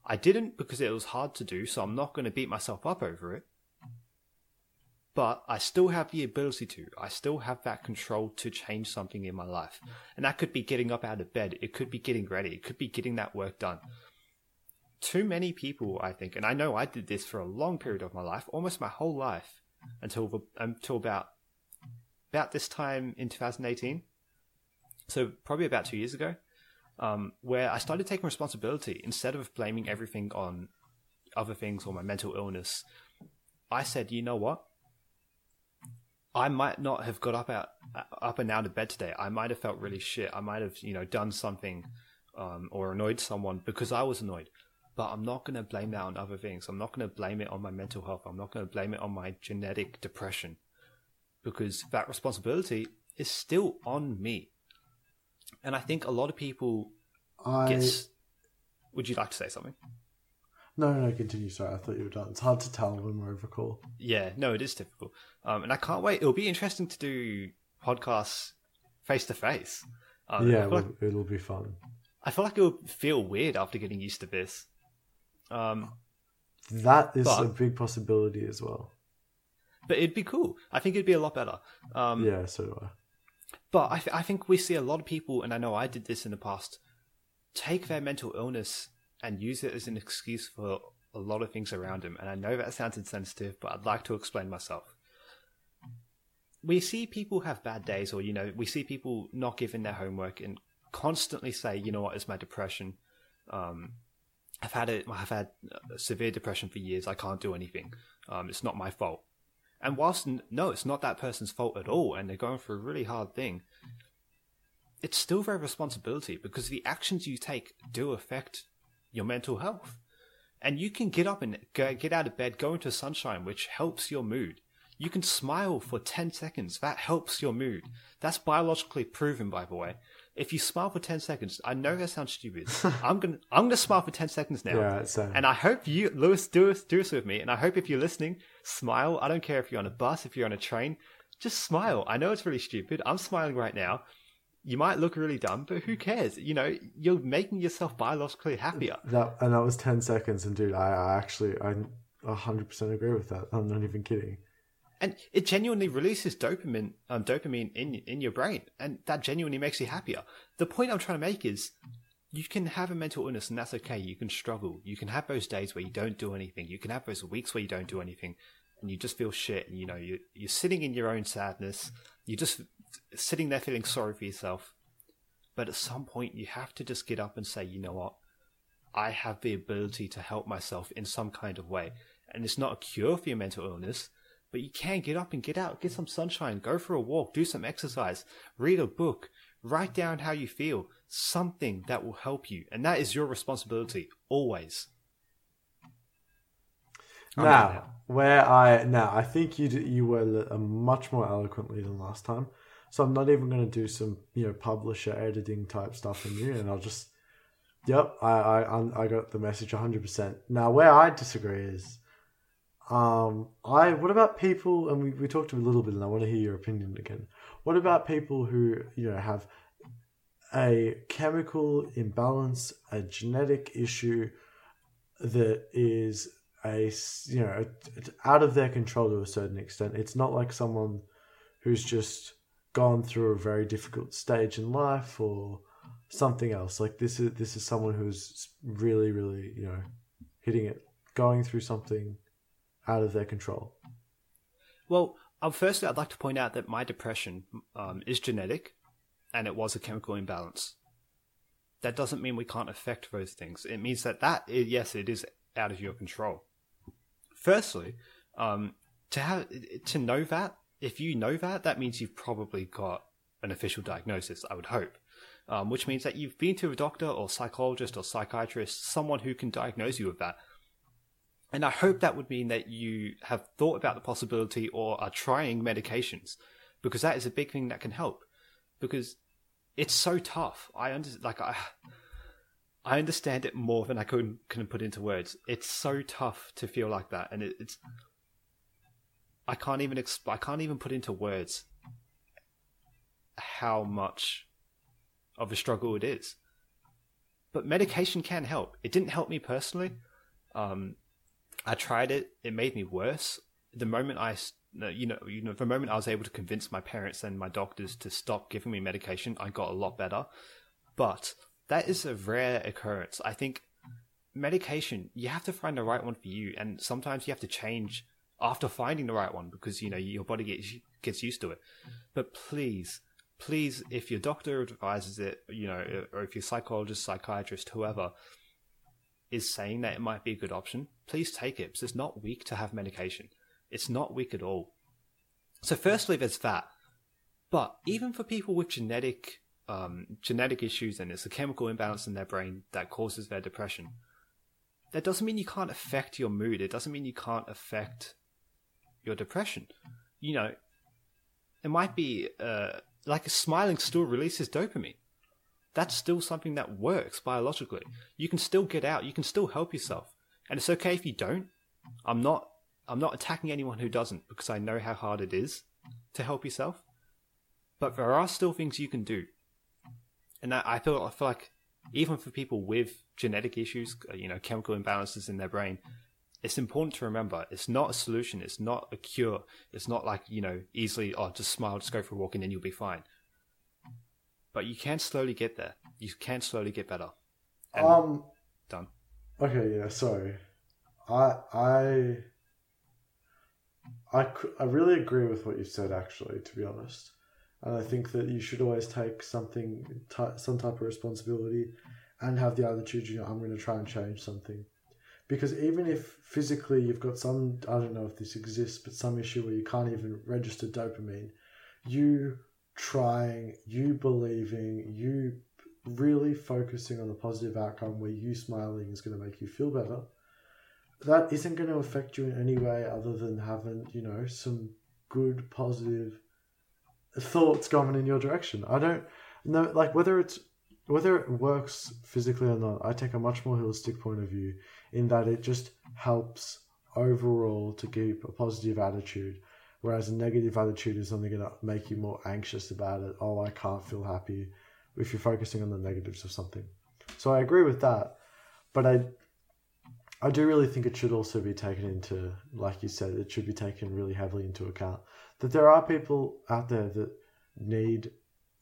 [0.06, 2.86] I didn't because it was hard to do, so I'm not going to beat myself
[2.86, 3.43] up over it.
[5.15, 6.88] But I still have the ability to.
[6.98, 9.80] I still have that control to change something in my life.
[10.17, 11.58] And that could be getting up out of bed.
[11.62, 12.50] It could be getting ready.
[12.50, 13.80] It could be getting that work done.
[15.00, 18.02] Too many people, I think, and I know I did this for a long period
[18.02, 19.62] of my life, almost my whole life,
[20.02, 21.30] until until about
[22.34, 24.04] about this time in 2018
[25.10, 26.36] so probably about two years ago,
[27.00, 30.69] um, where I started taking responsibility instead of blaming everything on
[31.36, 32.84] other things or my mental illness.
[33.72, 34.63] I said, you know what?
[36.34, 37.69] I might not have got up out
[38.22, 39.13] up and out of bed today.
[39.17, 40.30] I might have felt really shit.
[40.34, 41.86] I might have you know done something
[42.38, 44.50] um, or annoyed someone because I was annoyed.
[44.95, 46.67] But I'm not going to blame that on other things.
[46.67, 48.24] I'm not going to blame it on my mental health.
[48.26, 50.58] I'm not going to blame it on my genetic depression
[51.41, 54.50] because that responsibility is still on me.
[55.63, 56.91] And I think a lot of people
[57.45, 58.08] I get.
[58.93, 59.76] Would you like to say something?
[60.78, 61.12] no, no, no.
[61.15, 61.50] Continue.
[61.50, 62.28] Sorry, I thought you were done.
[62.32, 63.82] It's hard to tell when we're over call.
[63.98, 65.12] Yeah, no, it is difficult.
[65.45, 66.22] Um, and I can't wait.
[66.22, 67.50] It'll be interesting to do
[67.86, 68.54] podcasts
[69.04, 69.86] face to face.
[70.32, 71.76] Yeah, I feel, like, it'll be fun.
[72.24, 74.65] I feel like it would feel weird after getting used to this.
[75.52, 75.93] Um,
[76.72, 78.93] That is But- a big possibility as well.
[79.88, 80.56] but it'd be cool.
[80.72, 81.60] I think it'd be a lot better.
[81.95, 82.89] Um, yeah, so do I.
[83.71, 85.88] But I, th- I think we see a lot of people, and I know I
[85.88, 86.79] did this in the past,
[87.53, 88.89] take their mental illness
[89.21, 90.79] and use it as an excuse for
[91.13, 92.17] a lot of things around them.
[92.19, 94.95] And I know that sounds insensitive, but I'd like to explain myself.
[96.63, 99.93] We see people have bad days, or, you know, we see people not giving their
[99.93, 100.60] homework and
[100.91, 102.95] constantly say, you know what, it's my depression.
[103.49, 103.93] Um,
[104.62, 105.05] I've had it.
[105.10, 105.49] I've had
[105.95, 107.08] severe depression for years.
[107.08, 107.93] I can't do anything.
[108.27, 109.21] Um, it's not my fault.
[109.82, 112.80] And whilst no, it's not that person's fault at all, and they're going through a
[112.80, 113.62] really hard thing,
[115.02, 118.65] it's still their responsibility because the actions you take do affect
[119.12, 119.98] your mental health.
[120.62, 124.12] And you can get up and get out of bed, go into sunshine, which helps
[124.12, 124.60] your mood.
[125.00, 126.80] You can smile for 10 seconds.
[126.80, 127.86] That helps your mood.
[128.20, 129.96] That's biologically proven, by the way.
[130.36, 132.70] If you smile for ten seconds, I know that sounds stupid.
[133.04, 134.80] I'm gonna I'm gonna smile for ten seconds now.
[134.80, 135.32] Yeah.
[135.36, 137.42] And I hope you, Lewis, do this, do this with me.
[137.42, 139.20] And I hope if you're listening, smile.
[139.22, 140.96] I don't care if you're on a bus, if you're on a train,
[141.42, 142.06] just smile.
[142.08, 143.02] I know it's really stupid.
[143.06, 144.04] I'm smiling right now.
[144.64, 146.38] You might look really dumb, but who cares?
[146.38, 148.96] You know, you're making yourself biologically happier.
[149.06, 153.14] That and that was ten seconds, and dude, I, I actually I hundred percent agree
[153.14, 153.46] with that.
[153.52, 154.38] I'm not even kidding.
[155.02, 159.80] And it genuinely releases dopamine, um, dopamine in in your brain, and that genuinely makes
[159.80, 160.24] you happier.
[160.58, 161.72] The point I'm trying to make is,
[162.32, 163.98] you can have a mental illness, and that's okay.
[163.98, 164.82] You can struggle.
[164.84, 166.68] You can have those days where you don't do anything.
[166.68, 168.36] You can have those weeks where you don't do anything,
[168.82, 169.70] and you just feel shit.
[169.70, 171.92] And you know, you you're sitting in your own sadness.
[172.26, 172.62] You're just
[173.16, 174.74] sitting there feeling sorry for yourself.
[175.56, 178.14] But at some point, you have to just get up and say, you know what,
[178.94, 181.92] I have the ability to help myself in some kind of way.
[182.34, 184.10] And it's not a cure for your mental illness
[184.52, 187.34] but you can get up and get out, get some sunshine, go for a walk,
[187.34, 188.26] do some exercise,
[188.58, 189.30] read a book,
[189.64, 192.66] write down how you feel, something that will help you.
[192.72, 194.88] And that is your responsibility, always.
[197.38, 202.26] Now, where I now I think you you were uh, much more eloquently than last
[202.26, 202.48] time,
[202.90, 206.38] so I'm not even going to do some you know publisher editing type stuff in
[206.38, 207.10] you, and I'll just,
[207.86, 210.02] yep, I I I got the message 100.
[210.02, 211.99] percent Now, where I disagree is,
[212.89, 214.89] um, I what about people?
[214.89, 217.28] And we, we talked a little bit, and I want to hear your opinion again.
[217.63, 219.47] What about people who you know have
[220.56, 224.30] a chemical imbalance, a genetic issue
[225.19, 226.30] that is
[226.65, 226.91] a
[227.28, 229.93] you know it's out of their control to a certain extent.
[229.95, 231.02] It's not like someone
[231.60, 232.34] who's just
[232.73, 235.60] gone through a very difficult stage in life or
[236.10, 236.80] something else.
[236.80, 239.84] Like this is this is someone who's really really you know
[240.41, 240.82] hitting it,
[241.13, 242.17] going through something
[242.89, 243.75] out of their control?
[244.89, 247.43] Well, um, firstly, I'd like to point out that my depression
[247.75, 248.73] um, is genetic
[249.34, 250.75] and it was a chemical imbalance.
[251.82, 253.65] That doesn't mean we can't affect those things.
[253.65, 255.25] It means that that, yes, it is
[255.56, 256.43] out of your control.
[257.34, 257.95] Firstly,
[258.38, 258.73] um,
[259.12, 259.47] to have
[259.86, 263.04] to know that, if you know that, that means you've probably got
[263.43, 264.43] an official diagnosis.
[264.49, 264.97] I would hope,
[265.47, 269.34] um, which means that you've been to a doctor or psychologist or psychiatrist, someone who
[269.34, 270.38] can diagnose you with that.
[271.52, 275.10] And I hope that would mean that you have thought about the possibility or are
[275.10, 276.38] trying medications
[276.82, 278.24] because that is a big thing that can help
[278.80, 279.16] because
[279.76, 280.70] it's so tough.
[280.76, 281.56] I under, like I
[282.86, 285.36] I understand it more than I could can put into words.
[285.48, 287.78] It's so tough to feel like that and it, it's
[289.48, 291.64] I can't even exp- I can't even put into words
[293.38, 294.48] how much
[295.38, 296.36] of a struggle it is.
[297.52, 298.78] But medication can help.
[298.84, 299.94] It didn't help me personally.
[300.54, 300.96] Um,
[301.65, 302.32] I tried it.
[302.43, 303.39] It made me worse.
[303.74, 304.36] The moment I,
[304.91, 307.50] you know, you know, the moment I was able to convince my parents and my
[307.50, 310.26] doctors to stop giving me medication, I got a lot better.
[310.95, 311.34] But
[311.67, 313.22] that is a rare occurrence.
[313.24, 313.62] I think
[314.34, 317.48] medication, you have to find the right one for you, and sometimes you have to
[317.48, 318.06] change
[318.41, 321.60] after finding the right one because you know your body gets gets used to it.
[322.13, 323.02] But please,
[323.38, 328.12] please, if your doctor advises it, you know, or if your psychologist, psychiatrist, whoever,
[329.32, 332.24] is saying that it might be a good option, please take it because it's not
[332.24, 333.30] weak to have medication.
[333.70, 334.74] It's not weak at all.
[335.62, 336.65] So, firstly, there's that.
[337.52, 342.15] But even for people with genetic um, genetic issues and it's a chemical imbalance in
[342.15, 343.89] their brain that causes their depression,
[344.92, 346.62] that doesn't mean you can't affect your mood.
[346.62, 348.15] It doesn't mean you can't affect
[349.04, 349.68] your depression.
[350.20, 350.52] You know,
[351.63, 354.96] it might be uh, like a smiling still releases dopamine
[355.80, 357.84] that's still something that works biologically.
[358.18, 360.13] You can still get out, you can still help yourself.
[360.50, 361.48] And it's okay if you don't.
[362.06, 362.50] I'm not
[362.89, 365.63] I'm not attacking anyone who doesn't because I know how hard it is
[366.15, 366.84] to help yourself.
[367.80, 369.24] But there are still things you can do.
[370.42, 371.52] And I feel I feel like
[371.94, 375.78] even for people with genetic issues, uh, you know, chemical imbalances in their brain,
[376.44, 379.44] it's important to remember it's not a solution, it's not a cure.
[379.72, 382.44] It's not like, you know, easily, oh, just smile, just go for a walk and
[382.44, 383.04] then you'll be fine
[384.60, 385.76] but you can slowly get there.
[386.00, 387.12] You can slowly get better.
[387.74, 388.24] And um,
[388.67, 388.88] done.
[389.39, 389.88] Okay, yeah.
[389.88, 390.34] Sorry,
[391.08, 392.17] I I
[394.12, 394.28] I
[394.60, 395.93] I really agree with what you said.
[395.93, 397.12] Actually, to be honest,
[397.63, 399.86] and I think that you should always take something,
[400.36, 401.67] some type of responsibility,
[402.19, 403.08] and have the attitude.
[403.08, 404.65] You know, I'm going to try and change something.
[405.30, 409.19] Because even if physically you've got some, I don't know if this exists, but some
[409.19, 411.30] issue where you can't even register dopamine,
[411.88, 412.39] you
[412.80, 415.34] trying, you believing, you
[415.86, 419.70] really focusing on the positive outcome where you smiling is going to make you feel
[419.70, 420.00] better,
[421.02, 424.70] that isn't going to affect you in any way other than having, you know, some
[425.10, 426.20] good positive
[427.20, 428.63] thoughts going in your direction.
[428.68, 429.04] I don't
[429.44, 430.39] know, like whether it's
[430.88, 434.56] whether it works physically or not, I take a much more holistic point of view
[434.92, 436.60] in that it just helps
[436.96, 439.39] overall to keep a positive attitude,
[439.82, 443.15] whereas a negative attitude is only going to make you more anxious about it.
[443.22, 444.48] Oh, I can't feel happy
[444.98, 446.63] if you're focusing on the negatives of something.
[447.18, 448.18] So I agree with that,
[448.74, 449.02] but I
[450.22, 453.46] I do really think it should also be taken into, like you said, it should
[453.46, 455.00] be taken really heavily into account
[455.39, 457.10] that there are people out there that
[457.58, 458.12] need,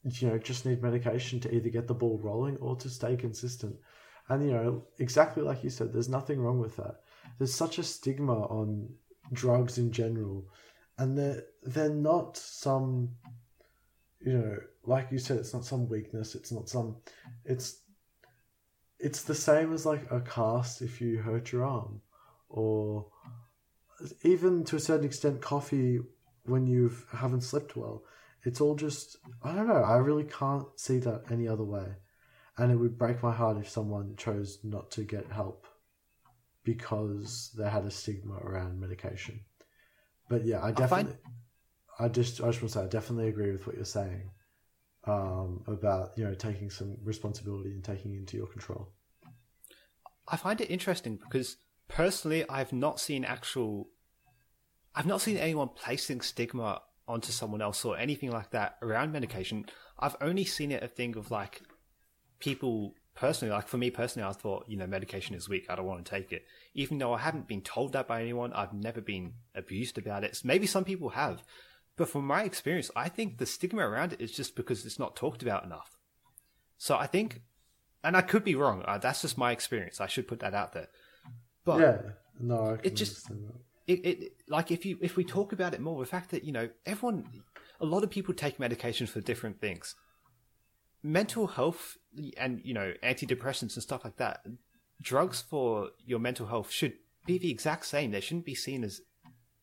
[0.04, 3.76] you know, just need medication to either get the ball rolling or to stay consistent.
[4.28, 7.00] And, you know, exactly like you said, there's nothing wrong with that.
[7.38, 8.88] There's such a stigma on
[9.32, 10.46] drugs in general,
[10.98, 13.10] and they're, they're not some,
[14.20, 16.96] you know, like you said, it's not some weakness, it's not some,
[17.44, 17.82] it's
[18.98, 22.00] it's the same as like a cast if you hurt your arm,
[22.48, 23.06] or
[24.22, 26.00] even to a certain extent, coffee
[26.44, 28.04] when you haven't slept well.
[28.44, 29.82] It's all just I don't know.
[29.82, 31.86] I really can't see that any other way,
[32.56, 35.66] and it would break my heart if someone chose not to get help
[36.64, 39.40] because they had a stigma around medication.
[40.28, 41.16] But yeah, I definitely,
[41.98, 42.04] I.
[42.04, 44.30] I just, I just want to say, I definitely agree with what you're saying
[45.04, 48.92] um, about you know taking some responsibility and taking into your control.
[50.28, 51.56] I find it interesting because
[51.88, 53.88] personally, I've not seen actual,
[54.94, 59.64] I've not seen anyone placing stigma onto someone else or anything like that around medication.
[59.98, 61.62] I've only seen it a thing of like
[62.38, 65.66] people personally, like for me personally, I thought, you know, medication is weak.
[65.68, 66.46] I don't want to take it.
[66.74, 70.40] Even though I haven't been told that by anyone, I've never been abused about it.
[70.44, 71.42] Maybe some people have.
[71.96, 75.16] But from my experience, I think the stigma around it is just because it's not
[75.16, 75.98] talked about enough.
[76.76, 77.42] So I think,
[78.04, 78.84] and I could be wrong.
[78.86, 80.00] Uh, that's just my experience.
[80.00, 80.88] I should put that out there.
[81.64, 81.98] But yeah,
[82.38, 83.28] no, it just
[83.88, 86.52] it, it like if you if we talk about it more, the fact that you
[86.52, 87.42] know everyone,
[87.80, 89.96] a lot of people take medications for different things.
[91.02, 91.96] Mental health
[92.36, 94.44] and you know antidepressants and stuff like that.
[95.00, 96.94] Drugs for your mental health should
[97.26, 98.10] be the exact same.
[98.10, 99.00] They shouldn't be seen as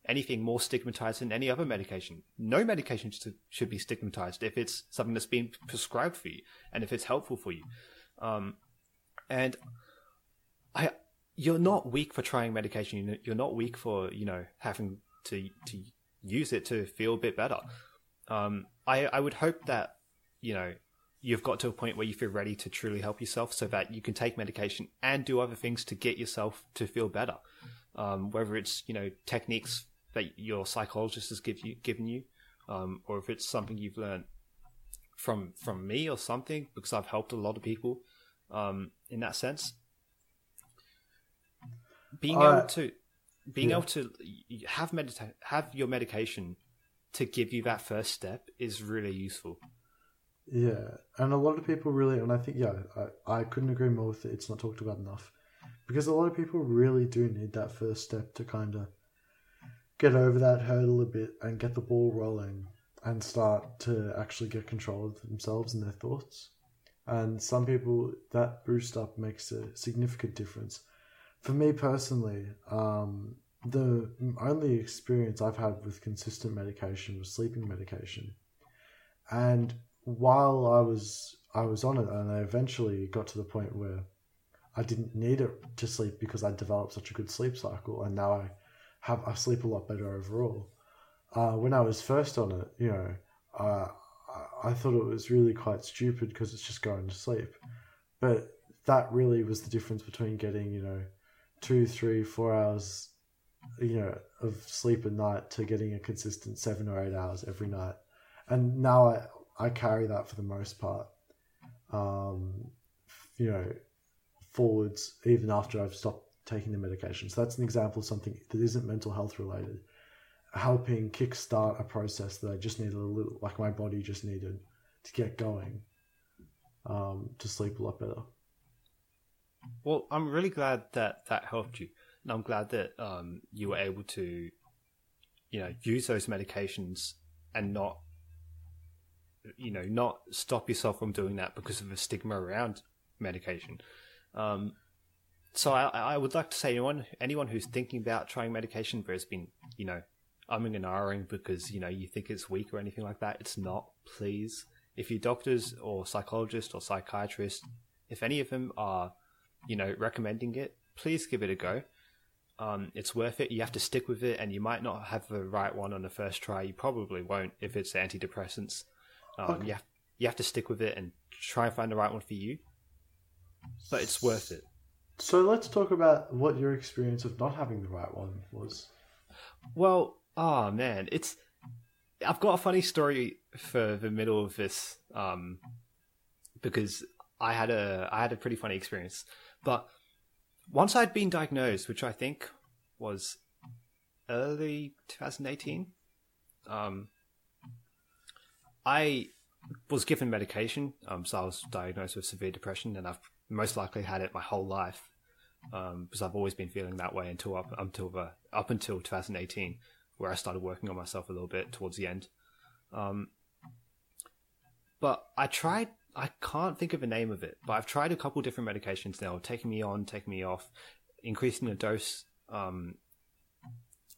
[0.08, 2.24] anything more stigmatized than any other medication.
[2.38, 3.12] No medication
[3.50, 6.42] should be stigmatized if it's something that's been prescribed for you
[6.72, 7.64] and if it's helpful for you.
[8.20, 8.56] Um,
[9.30, 9.56] and
[10.74, 10.92] I,
[11.36, 13.18] you're not weak for trying medication.
[13.24, 15.84] You're not weak for you know having to to
[16.24, 17.60] use it to feel a bit better.
[18.28, 19.96] Um, I I would hope that
[20.42, 20.74] you know
[21.26, 23.92] you've got to a point where you feel ready to truly help yourself, so that
[23.92, 27.38] you can take medication and do other things to get yourself to feel better.
[27.96, 32.24] Um, whether it's you know techniques that your psychologist has give you, given you,
[32.70, 34.26] um, or if it's something you've learned
[35.18, 38.02] from from me or something, because I've helped a lot of people
[38.52, 39.74] um, in that sense.
[42.22, 42.92] Being uh, able to
[43.52, 43.78] being yeah.
[43.78, 44.12] able to
[44.68, 46.56] have medita- have your medication
[47.14, 49.58] to give you that first step is really useful.
[50.48, 52.74] Yeah, and a lot of people really, and I think yeah,
[53.28, 54.32] I, I couldn't agree more with it.
[54.34, 55.32] It's not talked about enough
[55.88, 58.88] because a lot of people really do need that first step to kind of
[59.98, 62.68] get over that hurdle a bit and get the ball rolling
[63.04, 66.50] and start to actually get control of themselves and their thoughts.
[67.08, 70.82] And some people, that boost up makes a significant difference.
[71.42, 74.10] For me personally, um, the
[74.42, 78.34] only experience I've had with consistent medication was sleeping medication.
[79.30, 79.74] And
[80.06, 84.00] while I was I was on it, and I eventually got to the point where
[84.76, 88.16] I didn't need it to sleep because I developed such a good sleep cycle, and
[88.16, 88.52] now I
[89.02, 90.70] have I sleep a lot better overall.
[91.34, 93.16] Uh, when I was first on it, you know,
[93.60, 93.88] uh,
[94.64, 97.54] I thought it was really quite stupid because it's just going to sleep,
[98.22, 98.52] but
[98.86, 101.02] that really was the difference between getting you know
[101.62, 103.10] two, three, four hours,
[103.80, 107.68] you know, of sleep a night to getting a consistent seven or eight hours every
[107.68, 107.96] night,
[108.50, 109.26] and now I
[109.58, 111.08] I carry that for the most part.
[111.92, 112.72] Um,
[113.38, 113.66] you know,
[114.52, 117.30] forwards even after I've stopped taking the medication.
[117.30, 119.80] So that's an example of something that isn't mental health related,
[120.54, 124.60] helping kickstart a process that I just needed a little, like my body just needed
[125.04, 125.82] to get going,
[126.86, 128.22] um, to sleep a lot better.
[129.84, 131.90] Well, I'm really glad that that helped you,
[132.24, 134.50] and I'm glad that um, you were able to,
[135.52, 137.14] you know, use those medications
[137.56, 137.98] and not,
[139.58, 142.82] you know, not stop yourself from doing that because of a stigma around
[143.20, 143.82] medication.
[144.34, 144.74] Um,
[145.54, 149.14] so I, I would like to say anyone anyone who's thinking about trying medication but
[149.14, 150.02] has been you know
[150.50, 153.58] umming and ahhing because you know you think it's weak or anything like that, it's
[153.58, 153.88] not.
[154.18, 154.66] Please,
[154.96, 157.64] if your doctors or psychologist or psychiatrist,
[158.10, 159.14] if any of them are
[159.68, 161.84] you know recommending it, please give it a go.
[162.58, 163.52] Um, it's worth it.
[163.52, 166.02] You have to stick with it, and you might not have the right one on
[166.02, 166.62] the first try.
[166.62, 168.84] You probably won't if it's antidepressants.
[169.38, 169.68] Um, okay.
[169.68, 169.78] Yeah.
[170.18, 172.58] you have to stick with it and try and find the right one for you.
[173.90, 174.64] But it's worth it.
[175.20, 178.88] So let's talk about what your experience of not having the right one was.
[179.74, 181.38] Well, oh man, it's
[182.26, 185.60] I've got a funny story for the middle of this um,
[186.62, 187.04] because
[187.40, 189.26] I had a I had a pretty funny experience.
[189.64, 189.88] But
[190.72, 192.50] once I'd been diagnosed, which I think
[193.00, 193.38] was
[194.30, 195.88] early 2018,
[196.68, 197.08] um,
[198.86, 199.30] I
[199.90, 200.94] was given medication.
[201.08, 203.20] Um, so I was diagnosed with severe depression, and I've
[203.50, 205.10] most likely had it my whole life
[205.74, 208.14] um, because I've always been feeling that way until up until
[208.54, 209.78] up until 2018,
[210.18, 212.28] where I started working on myself a little bit towards the end.
[212.94, 213.30] Um,
[215.00, 215.90] but I tried.
[216.16, 219.22] I can't think of a name of it, but I've tried a couple different medications
[219.22, 220.70] now, taking me on, taking me off,
[221.24, 222.96] increasing the dose, um,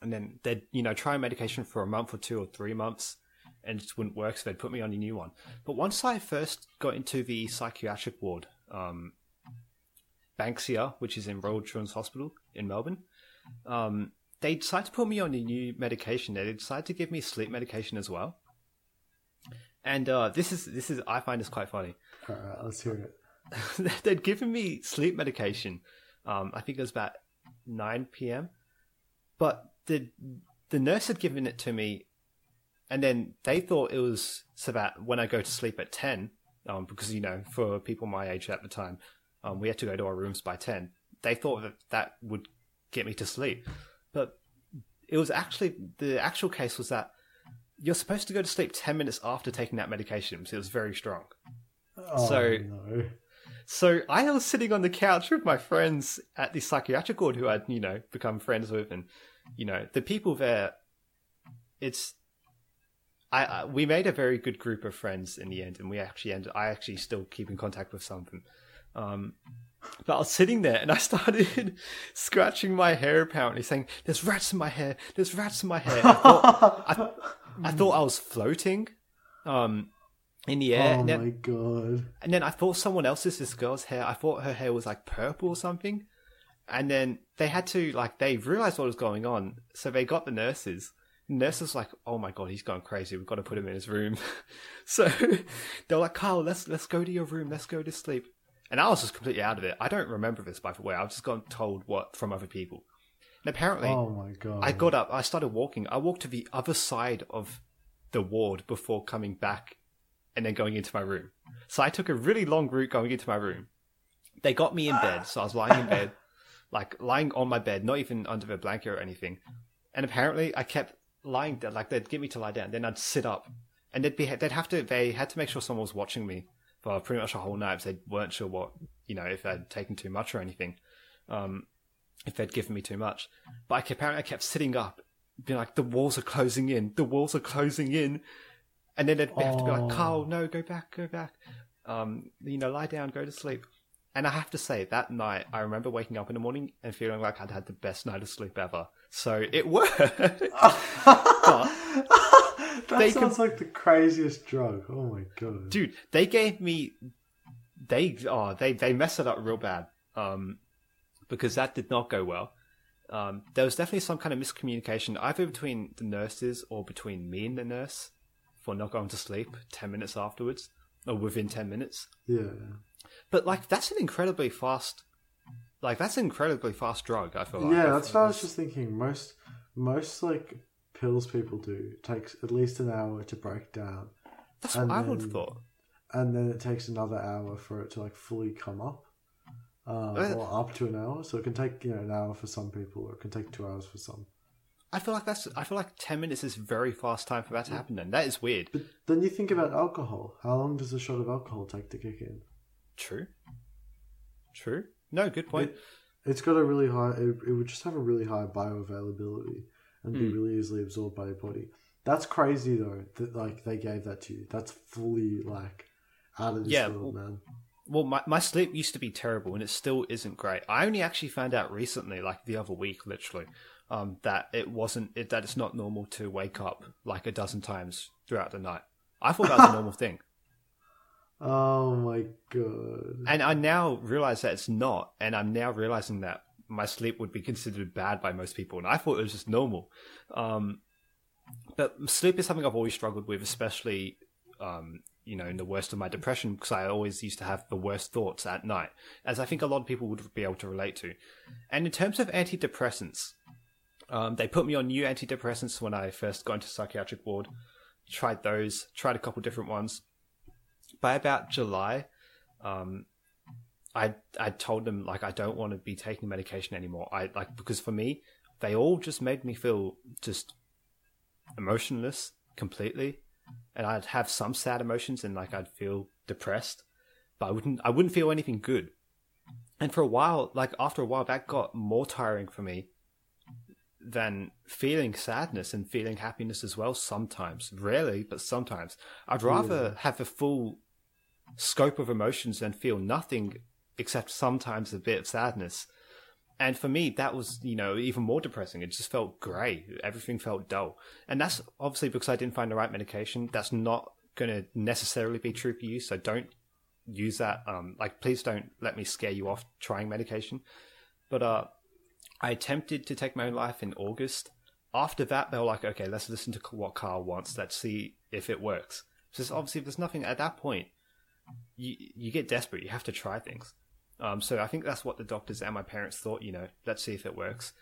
[0.02, 2.74] and then they'd you know try a medication for a month or two or three
[2.74, 3.18] months,
[3.68, 5.32] and it just wouldn't work, so they'd put me on a new one.
[5.66, 9.12] But once I first got into the psychiatric ward, um,
[10.40, 13.00] Banksia, which is in Royal Children's Hospital in Melbourne,
[13.66, 14.12] um,
[14.42, 16.36] they decided to put me on a new medication.
[16.36, 18.38] They decided to give me sleep medication as well.
[19.84, 21.96] And uh, this is this is I find this quite funny.
[22.28, 22.94] All right, let's hear
[23.80, 23.92] it.
[24.04, 25.82] They'd given me sleep medication.
[26.26, 27.14] Um, I think it was about
[27.66, 28.50] nine p.m.
[29.38, 30.10] But the
[30.70, 32.06] the nurse had given it to me,
[32.90, 36.32] and then they thought it was so that when I go to sleep at ten,
[36.68, 38.98] um, because you know for people my age at the time,
[39.44, 40.92] um, we had to go to our rooms by ten.
[41.22, 42.48] They thought that that would
[42.92, 43.68] get me to sleep,
[44.14, 44.40] but
[45.08, 47.12] it was actually the actual case was that
[47.80, 50.68] you're supposed to go to sleep 10 minutes after taking that medication so it was
[50.70, 51.24] very strong
[51.98, 53.04] Oh, So- no.
[53.68, 57.48] so i was sitting on the couch with my friends at the psychiatric ward who
[57.48, 59.06] i'd you know become friends with and
[59.56, 60.72] you know the people there
[61.80, 62.16] it's
[63.32, 66.00] I, I we made a very good group of friends in the end and we
[66.00, 68.44] actually ended i actually still keep in contact with some of them
[68.96, 69.34] um
[70.06, 71.78] but I was sitting there and I started
[72.14, 76.02] scratching my hair apparently saying, There's rats in my hair, there's rats in my hair.
[76.06, 78.88] I thought I, I thought I was floating
[79.46, 79.90] um
[80.48, 80.96] in the air.
[80.96, 82.06] oh and, then, my god.
[82.22, 84.06] and then I thought someone else's this girl's hair.
[84.06, 86.06] I thought her hair was like purple or something.
[86.70, 90.26] And then they had to like they realized what was going on, so they got
[90.26, 90.94] the nurses.
[91.30, 93.18] The nurse like, "Oh my god, he's gone crazy.
[93.18, 94.18] We've got to put him in his room."
[94.86, 95.12] so
[95.88, 97.50] they're like, "Kyle, let's let's go to your room.
[97.50, 98.28] Let's go to sleep."
[98.70, 99.78] And I was just completely out of it.
[99.80, 100.94] I don't remember this, by the way.
[100.94, 102.84] I've just gotten told what from other people.
[103.46, 104.60] And apparently, Oh my god.
[104.62, 105.10] I got up.
[105.12, 105.88] I started walking.
[105.90, 107.62] I walked to the other side of
[108.12, 109.78] the ward before coming back
[110.36, 111.32] and then going into my room.
[111.68, 113.68] So I took a really long route going into my room.
[114.44, 116.12] They got me in bed, so I was lying in bed,
[116.72, 119.40] like lying on my bed, not even under a blanket or anything.
[119.94, 120.94] And apparently, I kept
[121.28, 123.48] lying there, like they'd get me to lie down, then I'd sit up,
[123.94, 126.46] and they'd be they'd have to they had to make sure someone was watching me
[126.82, 127.82] for pretty much a whole night.
[127.84, 128.72] they weren't sure what
[129.08, 130.76] you know if I'd taken too much or anything.
[131.30, 131.68] Um,
[132.26, 133.30] if they'd given me too much.
[133.68, 135.02] But I kept, apparently I kept sitting up,
[135.46, 138.22] being like, the walls are closing in, the walls are closing in.
[138.98, 139.86] And then they'd have to be Oh.
[139.86, 141.34] like, Kyle, no, go back, go back.
[141.86, 143.66] Um, you know, lie down, go to sleep.
[144.16, 146.94] And I have to say, that night, I remember waking up in the morning and
[146.96, 148.88] feeling like I'd had the best night of sleep ever.
[149.10, 149.98] So it worked.
[150.08, 150.40] that
[153.14, 154.86] sounds like the craziest drug.
[154.90, 155.70] Oh my god.
[155.70, 156.94] dude, they gave me,
[157.88, 159.88] they, oh, they, they messed it up real bad.
[160.16, 160.60] Um,
[161.30, 162.54] because that did not go well.
[163.10, 167.46] Um, there was definitely some kind of miscommunication either between the nurses or between me
[167.46, 168.12] and the nurse
[168.60, 170.70] for not going to sleep 10 minutes afterwards
[171.06, 172.08] or within 10 minutes.
[172.28, 172.52] Yeah.
[173.32, 175.04] But like that's an incredibly fast
[175.82, 177.74] like that's an incredibly fast drug, I feel like.
[177.74, 178.98] yeah, that's what I was just thinking.
[178.98, 179.34] Most
[179.76, 180.58] most like
[180.94, 184.10] pills people do takes at least an hour to break down.
[184.62, 185.62] That's what I would have thought.
[186.14, 189.06] and then it takes another hour for it to like fully come up,
[189.86, 191.24] uh, Uh, or up to an hour.
[191.24, 193.52] So it can take you know an hour for some people, or it can take
[193.52, 194.26] two hours for some.
[194.92, 197.66] I feel like that's I feel like 10 minutes is very fast time for that
[197.66, 198.10] to happen then.
[198.12, 198.70] That is weird.
[198.72, 200.36] But then you think about alcohol.
[200.42, 202.42] How long does a shot of alcohol take to kick in?
[202.96, 203.28] True.
[204.54, 204.86] True.
[205.12, 205.72] No, good point.
[205.72, 205.80] It,
[206.26, 207.12] it's got a really high.
[207.12, 209.64] It, it would just have a really high bioavailability
[210.04, 210.34] and be Hmm.
[210.34, 211.70] really easily absorbed by your body.
[212.04, 213.04] That's crazy though.
[213.16, 214.48] That like they gave that to you.
[214.50, 215.86] That's fully like
[216.40, 217.42] out of this Yeah, world, well- man.
[217.90, 220.62] Well, my, my sleep used to be terrible, and it still isn't great.
[220.68, 223.46] I only actually found out recently, like the other week, literally,
[223.90, 227.62] um, that it wasn't it, that it's not normal to wake up like a dozen
[227.62, 228.82] times throughout the night.
[229.22, 230.20] I thought that was a normal thing,
[231.40, 233.18] Oh my god.
[233.28, 237.32] and I now realize that it's not, and I'm now realizing that my sleep would
[237.32, 239.92] be considered bad by most people, and I thought it was just normal.
[240.34, 240.80] Um,
[241.76, 244.18] but sleep is something I've always struggled with, especially
[244.60, 247.66] um, you know, in the worst of my depression because I always used to have
[247.70, 248.90] the worst thoughts at night,
[249.26, 251.14] as I think a lot of people would be able to relate to.
[251.70, 253.34] And in terms of antidepressants,
[254.10, 257.50] um, they put me on new antidepressants when I first got into psychiatric ward.
[258.10, 260.02] Tried those, tried a couple different ones.
[261.02, 262.06] By about July,
[262.62, 263.06] um,
[263.96, 267.10] I I told them like I don't want to be taking medication anymore.
[267.12, 268.22] I like because for me,
[268.60, 270.54] they all just made me feel just
[271.58, 273.20] emotionless completely
[273.76, 276.84] and I'd have some sad emotions and like I'd feel depressed,
[277.40, 278.90] but I wouldn't I wouldn't feel anything good.
[279.80, 282.88] And for a while, like after a while, that got more tiring for me
[284.02, 286.94] than feeling sadness and feeling happiness as well.
[286.94, 290.00] Sometimes, rarely, but sometimes, I'd rather yeah.
[290.00, 290.80] have a full
[291.56, 293.58] scope of emotions and feel nothing
[293.98, 295.88] except sometimes a bit of sadness
[296.60, 298.82] and for me, that was, you know, even more depressing.
[298.82, 299.86] It just felt grey.
[300.04, 300.98] Everything felt dull.
[301.28, 303.50] And that's obviously because I didn't find the right medication.
[303.52, 306.00] That's not going to necessarily be true for you.
[306.00, 306.48] So don't
[307.06, 307.62] use that.
[307.68, 310.62] Um, like, please don't let me scare you off trying medication.
[311.30, 311.66] But uh,
[312.42, 314.50] I attempted to take my own life in August.
[314.96, 317.56] After that, they were like, okay, let's listen to what Kyle wants.
[317.56, 319.04] Let's see if it works.
[319.32, 320.88] Because obviously, if there's nothing at that point.
[321.76, 322.84] You you get desperate.
[322.84, 323.74] You have to try things.
[324.20, 326.42] Um, so I think that's what the doctors and my parents thought.
[326.42, 327.74] You know, let's see if it works.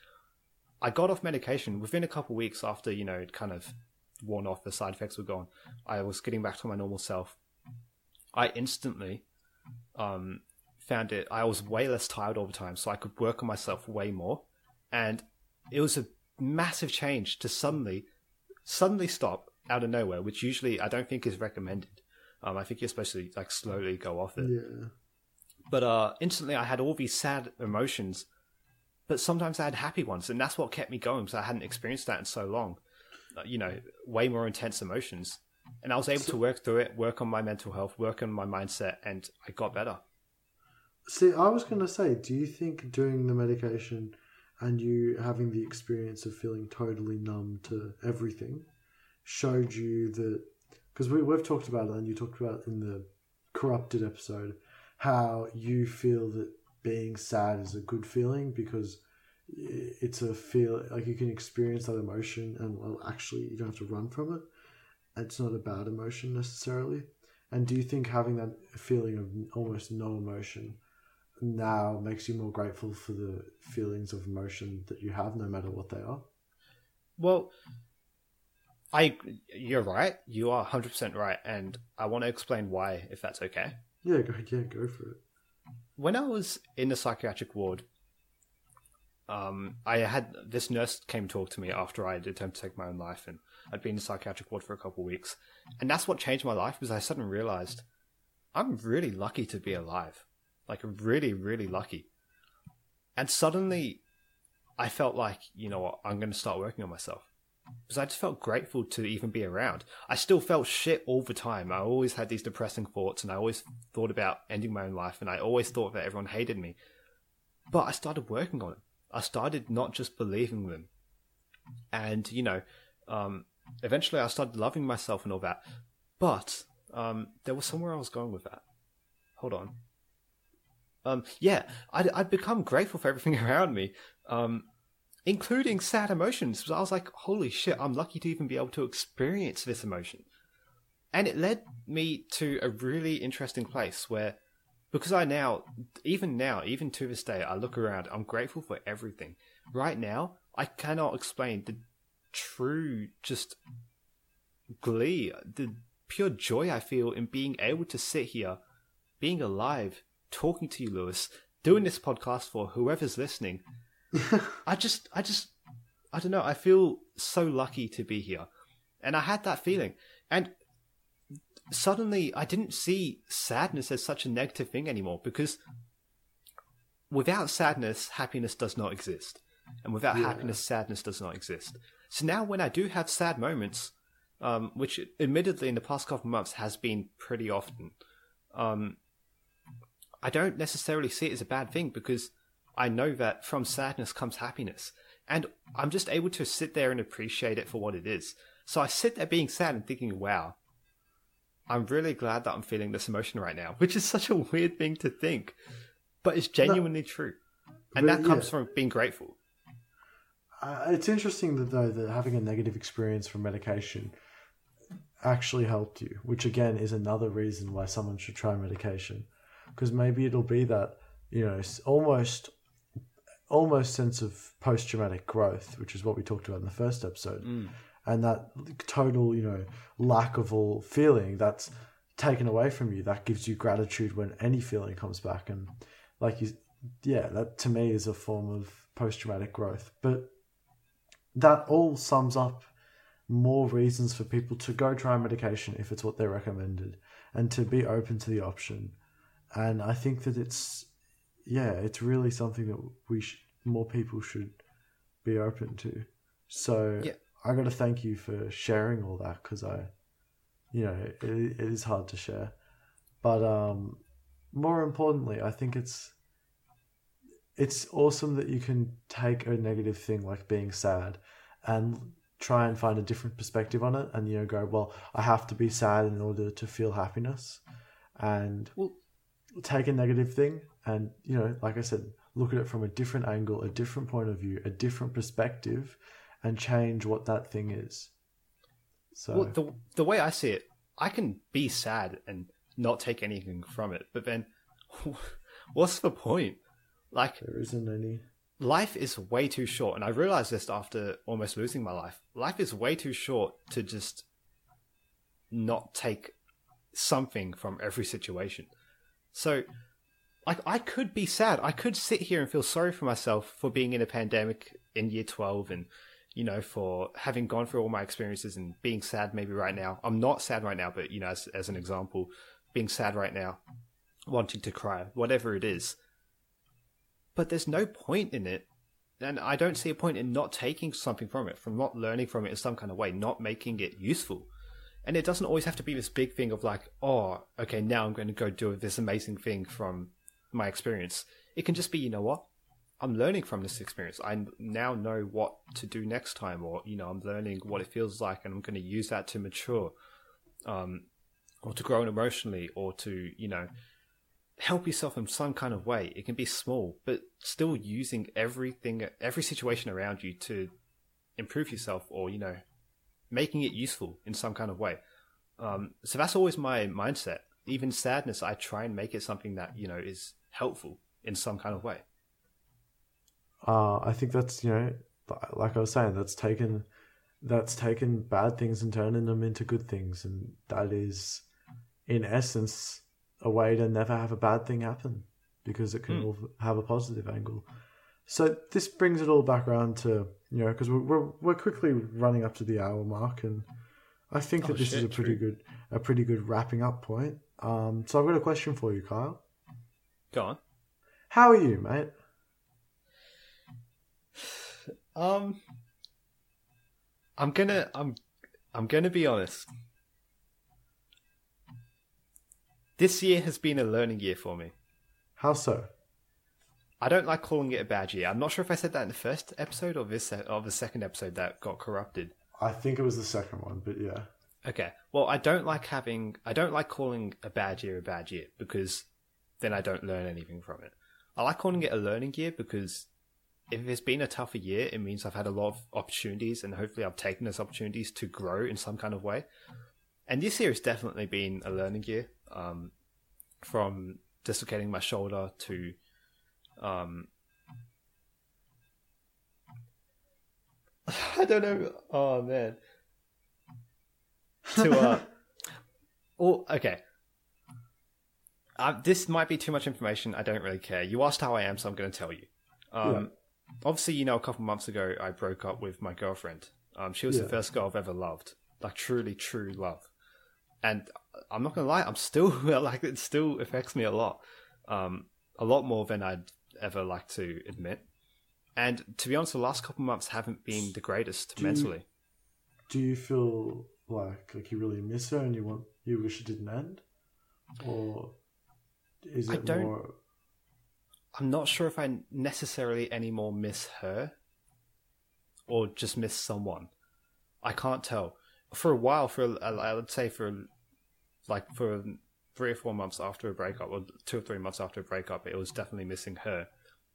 [0.82, 3.74] I got off medication within a couple weeks after you know it kind of
[4.24, 4.64] worn off.
[4.64, 5.48] The side effects were gone.
[5.86, 7.38] I was getting back to my normal self.
[8.34, 9.24] I instantly
[9.96, 10.42] um,
[10.78, 11.28] found it.
[11.32, 14.12] I was way less tired all the time, so I could work on myself way
[14.12, 14.42] more.
[14.92, 15.24] And
[15.72, 16.06] it was a
[16.40, 18.06] massive change to suddenly,
[18.64, 22.02] suddenly stop out of nowhere, which usually I don't think is recommended.
[22.44, 24.50] Um, I think you're supposed to like slowly go off it.
[24.50, 24.88] Yeah.
[25.72, 28.26] But uh, instantly, I had all these sad emotions,
[29.08, 31.64] but sometimes I had happy ones, and that's what kept me going because I hadn't
[31.64, 32.78] experienced that in so long.
[33.46, 35.40] You know, way more intense emotions,
[35.84, 38.32] and I was able to work through it, work on my mental health, work on
[38.32, 39.98] my mindset, and I got better.
[41.08, 44.16] See, I was going to say, do you think doing the medication
[44.62, 48.64] and you having the experience of feeling totally numb to everything
[49.24, 50.42] showed you that?
[50.96, 53.04] Because we, we've talked about it, and you talked about in the
[53.52, 54.56] corrupted episode
[54.98, 56.50] how you feel that
[56.84, 59.00] being sad is a good feeling because
[59.50, 63.78] it's a feel like you can experience that emotion and well, actually you don't have
[63.78, 64.42] to run from it.
[65.18, 67.04] It's not a bad emotion necessarily.
[67.52, 70.76] And do you think having that feeling of almost no emotion
[71.42, 75.70] now makes you more grateful for the feelings of emotion that you have, no matter
[75.70, 76.22] what they are?
[77.18, 77.52] Well,
[78.96, 79.18] I
[79.54, 80.16] you're right.
[80.26, 83.74] You are 100% right and I want to explain why if that's okay.
[84.06, 85.18] Yeah, go yeah, go for it.
[85.98, 87.84] When I was in the psychiatric ward,
[89.28, 92.78] um, I had this nurse came talk to me after I had attempted to take
[92.78, 93.40] my own life, and
[93.74, 95.36] I'd been in the psychiatric ward for a couple of weeks,
[95.82, 97.82] and that's what changed my life because I suddenly realized
[98.54, 100.26] I'm really lucky to be alive,
[100.70, 102.12] like really, really lucky,
[103.18, 104.02] and suddenly
[104.78, 107.24] I felt like you know what I'm going to start working on myself
[107.88, 109.86] because I just felt grateful to even be around.
[110.10, 111.72] I still felt shit all the time.
[111.72, 113.64] I always had these depressing thoughts and I always
[113.94, 116.76] thought about ending my own life and I always thought that everyone hated me.
[117.72, 118.78] But I started working on it.
[119.12, 120.90] I started not just believing them.
[121.92, 122.62] And, you know,
[123.08, 123.46] um,
[123.84, 125.62] eventually I started loving myself and all that.
[126.20, 126.64] But
[126.94, 128.62] um, there was somewhere I was going with that.
[129.36, 129.70] Hold on.
[131.06, 131.64] Um, yeah,
[131.94, 133.94] I'd, I'd become grateful for everything around me.
[134.28, 134.64] Um,
[135.26, 136.70] including sad emotions.
[136.70, 140.24] I was like, holy shit, I'm lucky to even be able to experience this emotion.
[141.12, 144.36] And it led me to a really interesting place where,
[144.92, 145.64] because I now,
[146.04, 149.36] even now, even to this day, I look around, I'm grateful for everything.
[149.74, 151.78] Right now, I cannot explain the
[152.32, 153.56] true, just
[154.82, 155.76] glee, the
[156.08, 158.60] pure joy I feel in being able to sit here,
[159.20, 161.30] being alive, talking to you, Lewis,
[161.64, 163.62] doing this podcast for whoever's listening
[164.68, 165.50] I just, I just,
[166.14, 166.44] I don't know.
[166.44, 168.48] I feel so lucky to be here,
[169.02, 169.94] and I had that feeling,
[170.30, 170.52] and
[171.72, 175.58] suddenly I didn't see sadness as such a negative thing anymore because
[177.12, 179.42] without sadness, happiness does not exist,
[179.84, 180.28] and without yeah.
[180.28, 181.78] happiness, sadness does not exist.
[182.10, 183.92] So now, when I do have sad moments,
[184.42, 187.92] um, which admittedly in the past couple of months has been pretty often,
[188.54, 188.98] um,
[190.22, 192.32] I don't necessarily see it as a bad thing because
[192.78, 194.92] I know that from sadness comes happiness.
[195.28, 198.36] And I'm just able to sit there and appreciate it for what it is.
[198.66, 200.56] So I sit there being sad and thinking, wow,
[201.68, 204.78] I'm really glad that I'm feeling this emotion right now, which is such a weird
[204.78, 205.56] thing to think,
[206.24, 207.34] but it's genuinely no, true.
[207.96, 208.52] And that comes yeah.
[208.52, 209.38] from being grateful.
[210.62, 214.12] Uh, it's interesting that though that having a negative experience from medication
[215.24, 219.26] actually helped you, which again is another reason why someone should try medication.
[219.70, 220.98] Because maybe it'll be that,
[221.32, 222.50] you know, almost
[223.50, 227.04] almost sense of post traumatic growth, which is what we talked about in the first
[227.06, 227.44] episode.
[227.44, 227.70] Mm.
[228.06, 228.52] And that
[228.88, 229.66] total, you know,
[229.98, 231.72] lack of all feeling that's
[232.18, 235.50] taken away from you, that gives you gratitude when any feeling comes back.
[235.50, 235.68] And
[236.20, 236.54] like you,
[237.04, 239.92] yeah, that to me is a form of post traumatic growth.
[240.02, 240.30] But
[241.36, 242.64] that all sums up
[243.28, 246.98] more reasons for people to go try medication if it's what they're recommended
[247.34, 248.92] and to be open to the option.
[249.54, 250.86] And I think that it's,
[251.46, 252.80] yeah, it's really something that
[253.10, 254.52] we sh- more people should
[255.24, 256.04] be open to.
[256.48, 257.14] So Yeah.
[257.44, 259.86] I got to thank you for sharing all that because I,
[260.72, 262.52] you know, it, it is hard to share.
[263.22, 263.98] But um,
[264.54, 266.14] more importantly, I think it's
[267.58, 271.18] it's awesome that you can take a negative thing like being sad
[271.66, 272.00] and
[272.40, 275.48] try and find a different perspective on it and you know go well i have
[275.48, 277.62] to be sad in order to feel happiness
[278.20, 278.98] and Well-
[279.64, 282.04] take a negative thing and you know like i said
[282.36, 285.98] look at it from a different angle a different point of view a different perspective
[286.44, 288.10] and change what that thing is
[289.16, 290.64] so Well, the the way I see it,
[290.98, 292.48] I can be sad and
[292.78, 294.06] not take anything from it.
[294.14, 294.46] But then,
[295.74, 296.58] what's the point?
[297.12, 298.20] Like, there isn't any
[298.60, 302.20] life is way too short, and I realized this after almost losing my life.
[302.36, 304.26] Life is way too short to just
[305.50, 306.32] not take
[306.94, 308.66] something from every situation.
[309.36, 309.64] So,
[310.48, 311.60] like, I could be sad.
[311.62, 315.10] I could sit here and feel sorry for myself for being in a pandemic in
[315.10, 315.88] year 12 and,
[316.34, 320.00] you know, for having gone through all my experiences and being sad maybe right now.
[320.06, 322.30] I'm not sad right now, but, you know, as, as an example,
[322.72, 323.58] being sad right now,
[324.26, 325.98] wanting to cry, whatever it is.
[327.36, 328.68] But there's no point in it.
[329.20, 332.28] And I don't see a point in not taking something from it, from not learning
[332.28, 334.48] from it in some kind of way, not making it useful.
[335.06, 338.06] And it doesn't always have to be this big thing of like, oh, okay, now
[338.06, 340.10] I'm going to go do this amazing thing from
[340.52, 341.26] my experience.
[341.56, 342.44] It can just be, you know what?
[343.00, 344.20] I'm learning from this experience.
[344.24, 347.88] I now know what to do next time, or, you know, I'm learning what it
[347.88, 349.92] feels like and I'm going to use that to mature,
[350.66, 351.04] um,
[351.62, 353.68] or to grow emotionally, or to, you know,
[354.60, 356.14] help yourself in some kind of way.
[356.16, 360.70] It can be small, but still using everything, every situation around you to
[361.38, 362.56] improve yourself or, you know,
[363.30, 364.98] making it useful in some kind of way.
[365.60, 367.40] Um, so that's always my mindset.
[367.66, 371.58] Even sadness, I try and make it something that, you know, is helpful in some
[371.58, 372.00] kind of way.
[373.68, 374.94] uh, I think that's you know,
[375.54, 376.84] like I was saying, that's taken
[377.42, 381.42] that's taken bad things and turning them into good things, and that is,
[382.08, 383.02] in essence,
[383.42, 385.24] a way to never have a bad thing happen
[385.64, 387.66] because it can all have a positive angle.
[388.28, 391.92] So this brings it all back around to you know because we're, we're we're quickly
[391.92, 393.64] running up to the hour mark, and
[394.32, 397.38] I think Oh, that this is a pretty good a pretty good wrapping up point.
[397.60, 399.42] Um, so I've got a question for you, Kyle.
[400.34, 400.58] Go on.
[401.30, 402.10] How are you, mate?
[405.16, 405.62] Um,
[407.38, 408.16] I'm gonna, I'm,
[408.74, 409.68] I'm gonna be honest.
[412.98, 414.72] This year has been a learning year for me.
[415.36, 415.86] How so?
[417.02, 418.28] I don't like calling it a bad year.
[418.28, 420.72] I'm not sure if I said that in the first episode or this or the
[420.72, 422.32] second episode that got corrupted.
[422.62, 424.22] I think it was the second one, but yeah.
[424.68, 424.94] Okay.
[425.12, 428.46] Well, I don't like having I don't like calling a bad year a bad year
[428.58, 429.04] because
[429.60, 430.94] then I don't learn anything from it.
[431.38, 433.08] I like calling it a learning year because
[433.72, 436.76] if it's been a tougher year, it means I've had a lot of opportunities and
[436.76, 439.46] hopefully I've taken those opportunities to grow in some kind of way.
[440.28, 442.30] And this year has definitely been a learning year.
[442.52, 442.92] Um,
[443.66, 445.94] from dislocating my shoulder to
[446.82, 447.28] um
[451.38, 451.92] I don't know.
[452.12, 452.76] Oh man.
[454.76, 455.20] To uh
[456.40, 456.98] Oh, okay.
[458.78, 460.36] Uh, this might be too much information.
[460.36, 461.02] I don't really care.
[461.02, 462.46] You asked how I am, so I'm going to tell you.
[462.92, 463.32] Um,
[463.86, 466.70] Obviously, you know, a couple months ago, I broke up with my girlfriend.
[466.98, 467.44] Um, she was Yeah.
[467.44, 470.10] the first girl I've ever loved, like truly, true love.
[470.84, 471.10] And
[471.50, 474.42] I'm not going to lie, I'm still like it still affects me a lot,
[474.90, 476.52] um, a lot more than I'd
[476.82, 478.06] ever like to admit.
[478.78, 482.06] And to be honest, the last couple months haven't been the greatest Do you- mentally.
[482.90, 486.46] Do you feel like like you really miss her and you want you wish it
[486.46, 487.02] didn't end,
[487.88, 488.32] or
[489.24, 490.16] is I it don't- more?
[491.40, 494.34] I'm not sure if I necessarily anymore miss her
[495.68, 496.90] or just miss someone.
[497.64, 498.38] I can't tell.
[498.74, 500.68] For a while, for uh, I would say for
[501.48, 502.04] like for
[502.56, 505.48] three or four months after a breakup, or two or three months after a breakup,
[505.48, 506.68] it was definitely missing her.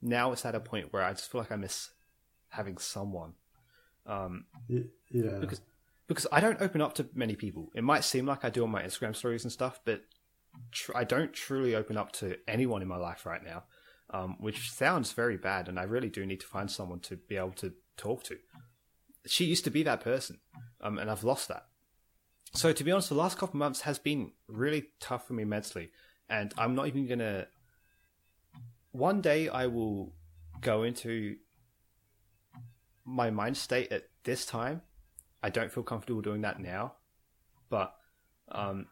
[0.03, 1.91] Now it's at a point where I just feel like I miss
[2.49, 3.35] having someone.
[4.07, 4.47] Um,
[5.11, 5.61] Yeah, because
[6.09, 7.71] because I don't open up to many people.
[7.75, 10.03] It might seem like I do on my Instagram stories and stuff, but
[10.73, 13.65] tr- I don't truly open up to anyone in my life right now,
[14.11, 15.69] um, which sounds very bad.
[15.69, 18.39] And I really do need to find someone to be able to talk to.
[19.27, 20.41] She used to be that person,
[20.81, 21.67] um, and I've lost that.
[22.53, 25.45] So to be honest, the last couple of months has been really tough for me
[25.45, 25.91] mentally,
[26.29, 27.47] and I'm not even gonna.
[28.93, 30.13] One day I will
[30.61, 31.37] go into
[33.05, 34.83] my mind state at this time.
[35.43, 36.95] I don't feel comfortable doing that now,
[37.71, 37.95] but
[38.51, 38.87] um,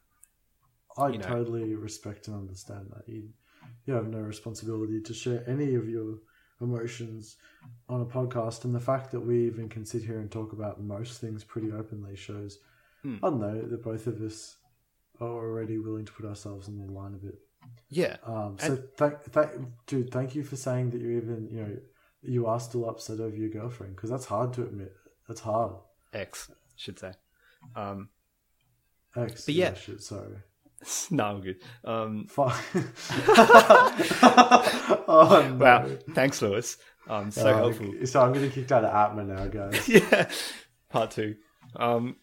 [0.97, 1.25] I you know.
[1.25, 3.29] totally respect and understand that you
[3.87, 6.19] you have no responsibility to share any of your
[6.61, 7.37] emotions
[7.89, 10.81] on a podcast, and the fact that we even can sit here and talk about
[10.81, 12.59] most things pretty openly shows.
[13.03, 13.17] Hmm.
[13.23, 14.57] I don't know that both of us
[15.21, 17.39] are already willing to put ourselves on the line a bit.
[17.91, 19.51] yeah, Um, so, thank, thank,
[19.87, 21.77] dude, thank you for saying that you even, you know,
[22.23, 24.93] you are still upset over your girlfriend because that's hard to admit.
[25.29, 25.73] That's hard.
[26.13, 27.13] X should say.
[27.77, 28.09] Um,
[29.17, 29.75] Ex, But yeah.
[29.75, 30.37] shit, sorry.
[31.11, 31.57] no, I'm good.
[31.85, 32.57] Um, Fuck.
[35.09, 35.65] oh, no.
[35.65, 36.77] wow, thanks, Lewis.
[37.09, 37.95] Um, so Uh, helpful.
[38.07, 39.89] So I'm getting kicked out of Atma now, guys.
[39.89, 40.29] yeah,
[40.91, 41.37] part two.
[41.77, 42.17] Um,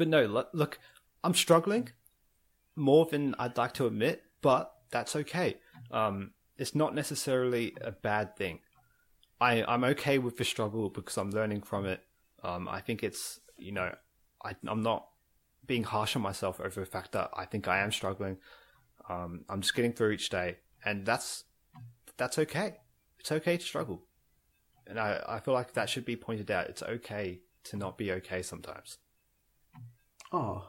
[0.00, 0.78] but no, look,
[1.22, 1.90] I'm struggling
[2.74, 5.58] more than I'd like to admit, but that's okay.
[5.90, 8.60] Um, it's not necessarily a bad thing.
[9.42, 12.00] I I'm okay with the struggle because I'm learning from it.
[12.42, 13.94] Um, I think it's you know,
[14.42, 15.06] I I'm not
[15.66, 18.38] being harsh on myself over the fact that I think I am struggling.
[19.06, 21.44] Um, I'm just getting through each day, and that's
[22.16, 22.76] that's okay.
[23.18, 24.06] It's okay to struggle,
[24.86, 26.70] and I I feel like that should be pointed out.
[26.70, 28.96] It's okay to not be okay sometimes.
[30.32, 30.68] Oh,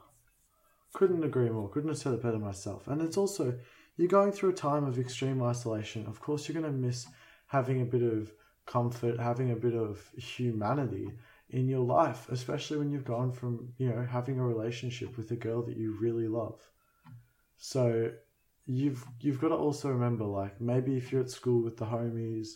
[0.93, 1.69] couldn't agree more.
[1.69, 2.87] Couldn't have said it better myself.
[2.87, 3.57] And it's also,
[3.97, 6.05] you're going through a time of extreme isolation.
[6.07, 7.07] Of course, you're going to miss
[7.47, 8.31] having a bit of
[8.65, 11.11] comfort, having a bit of humanity
[11.49, 15.35] in your life, especially when you've gone from, you know, having a relationship with a
[15.35, 16.59] girl that you really love.
[17.57, 18.11] So
[18.65, 22.49] you've you've got to also remember like maybe if you're at school with the homies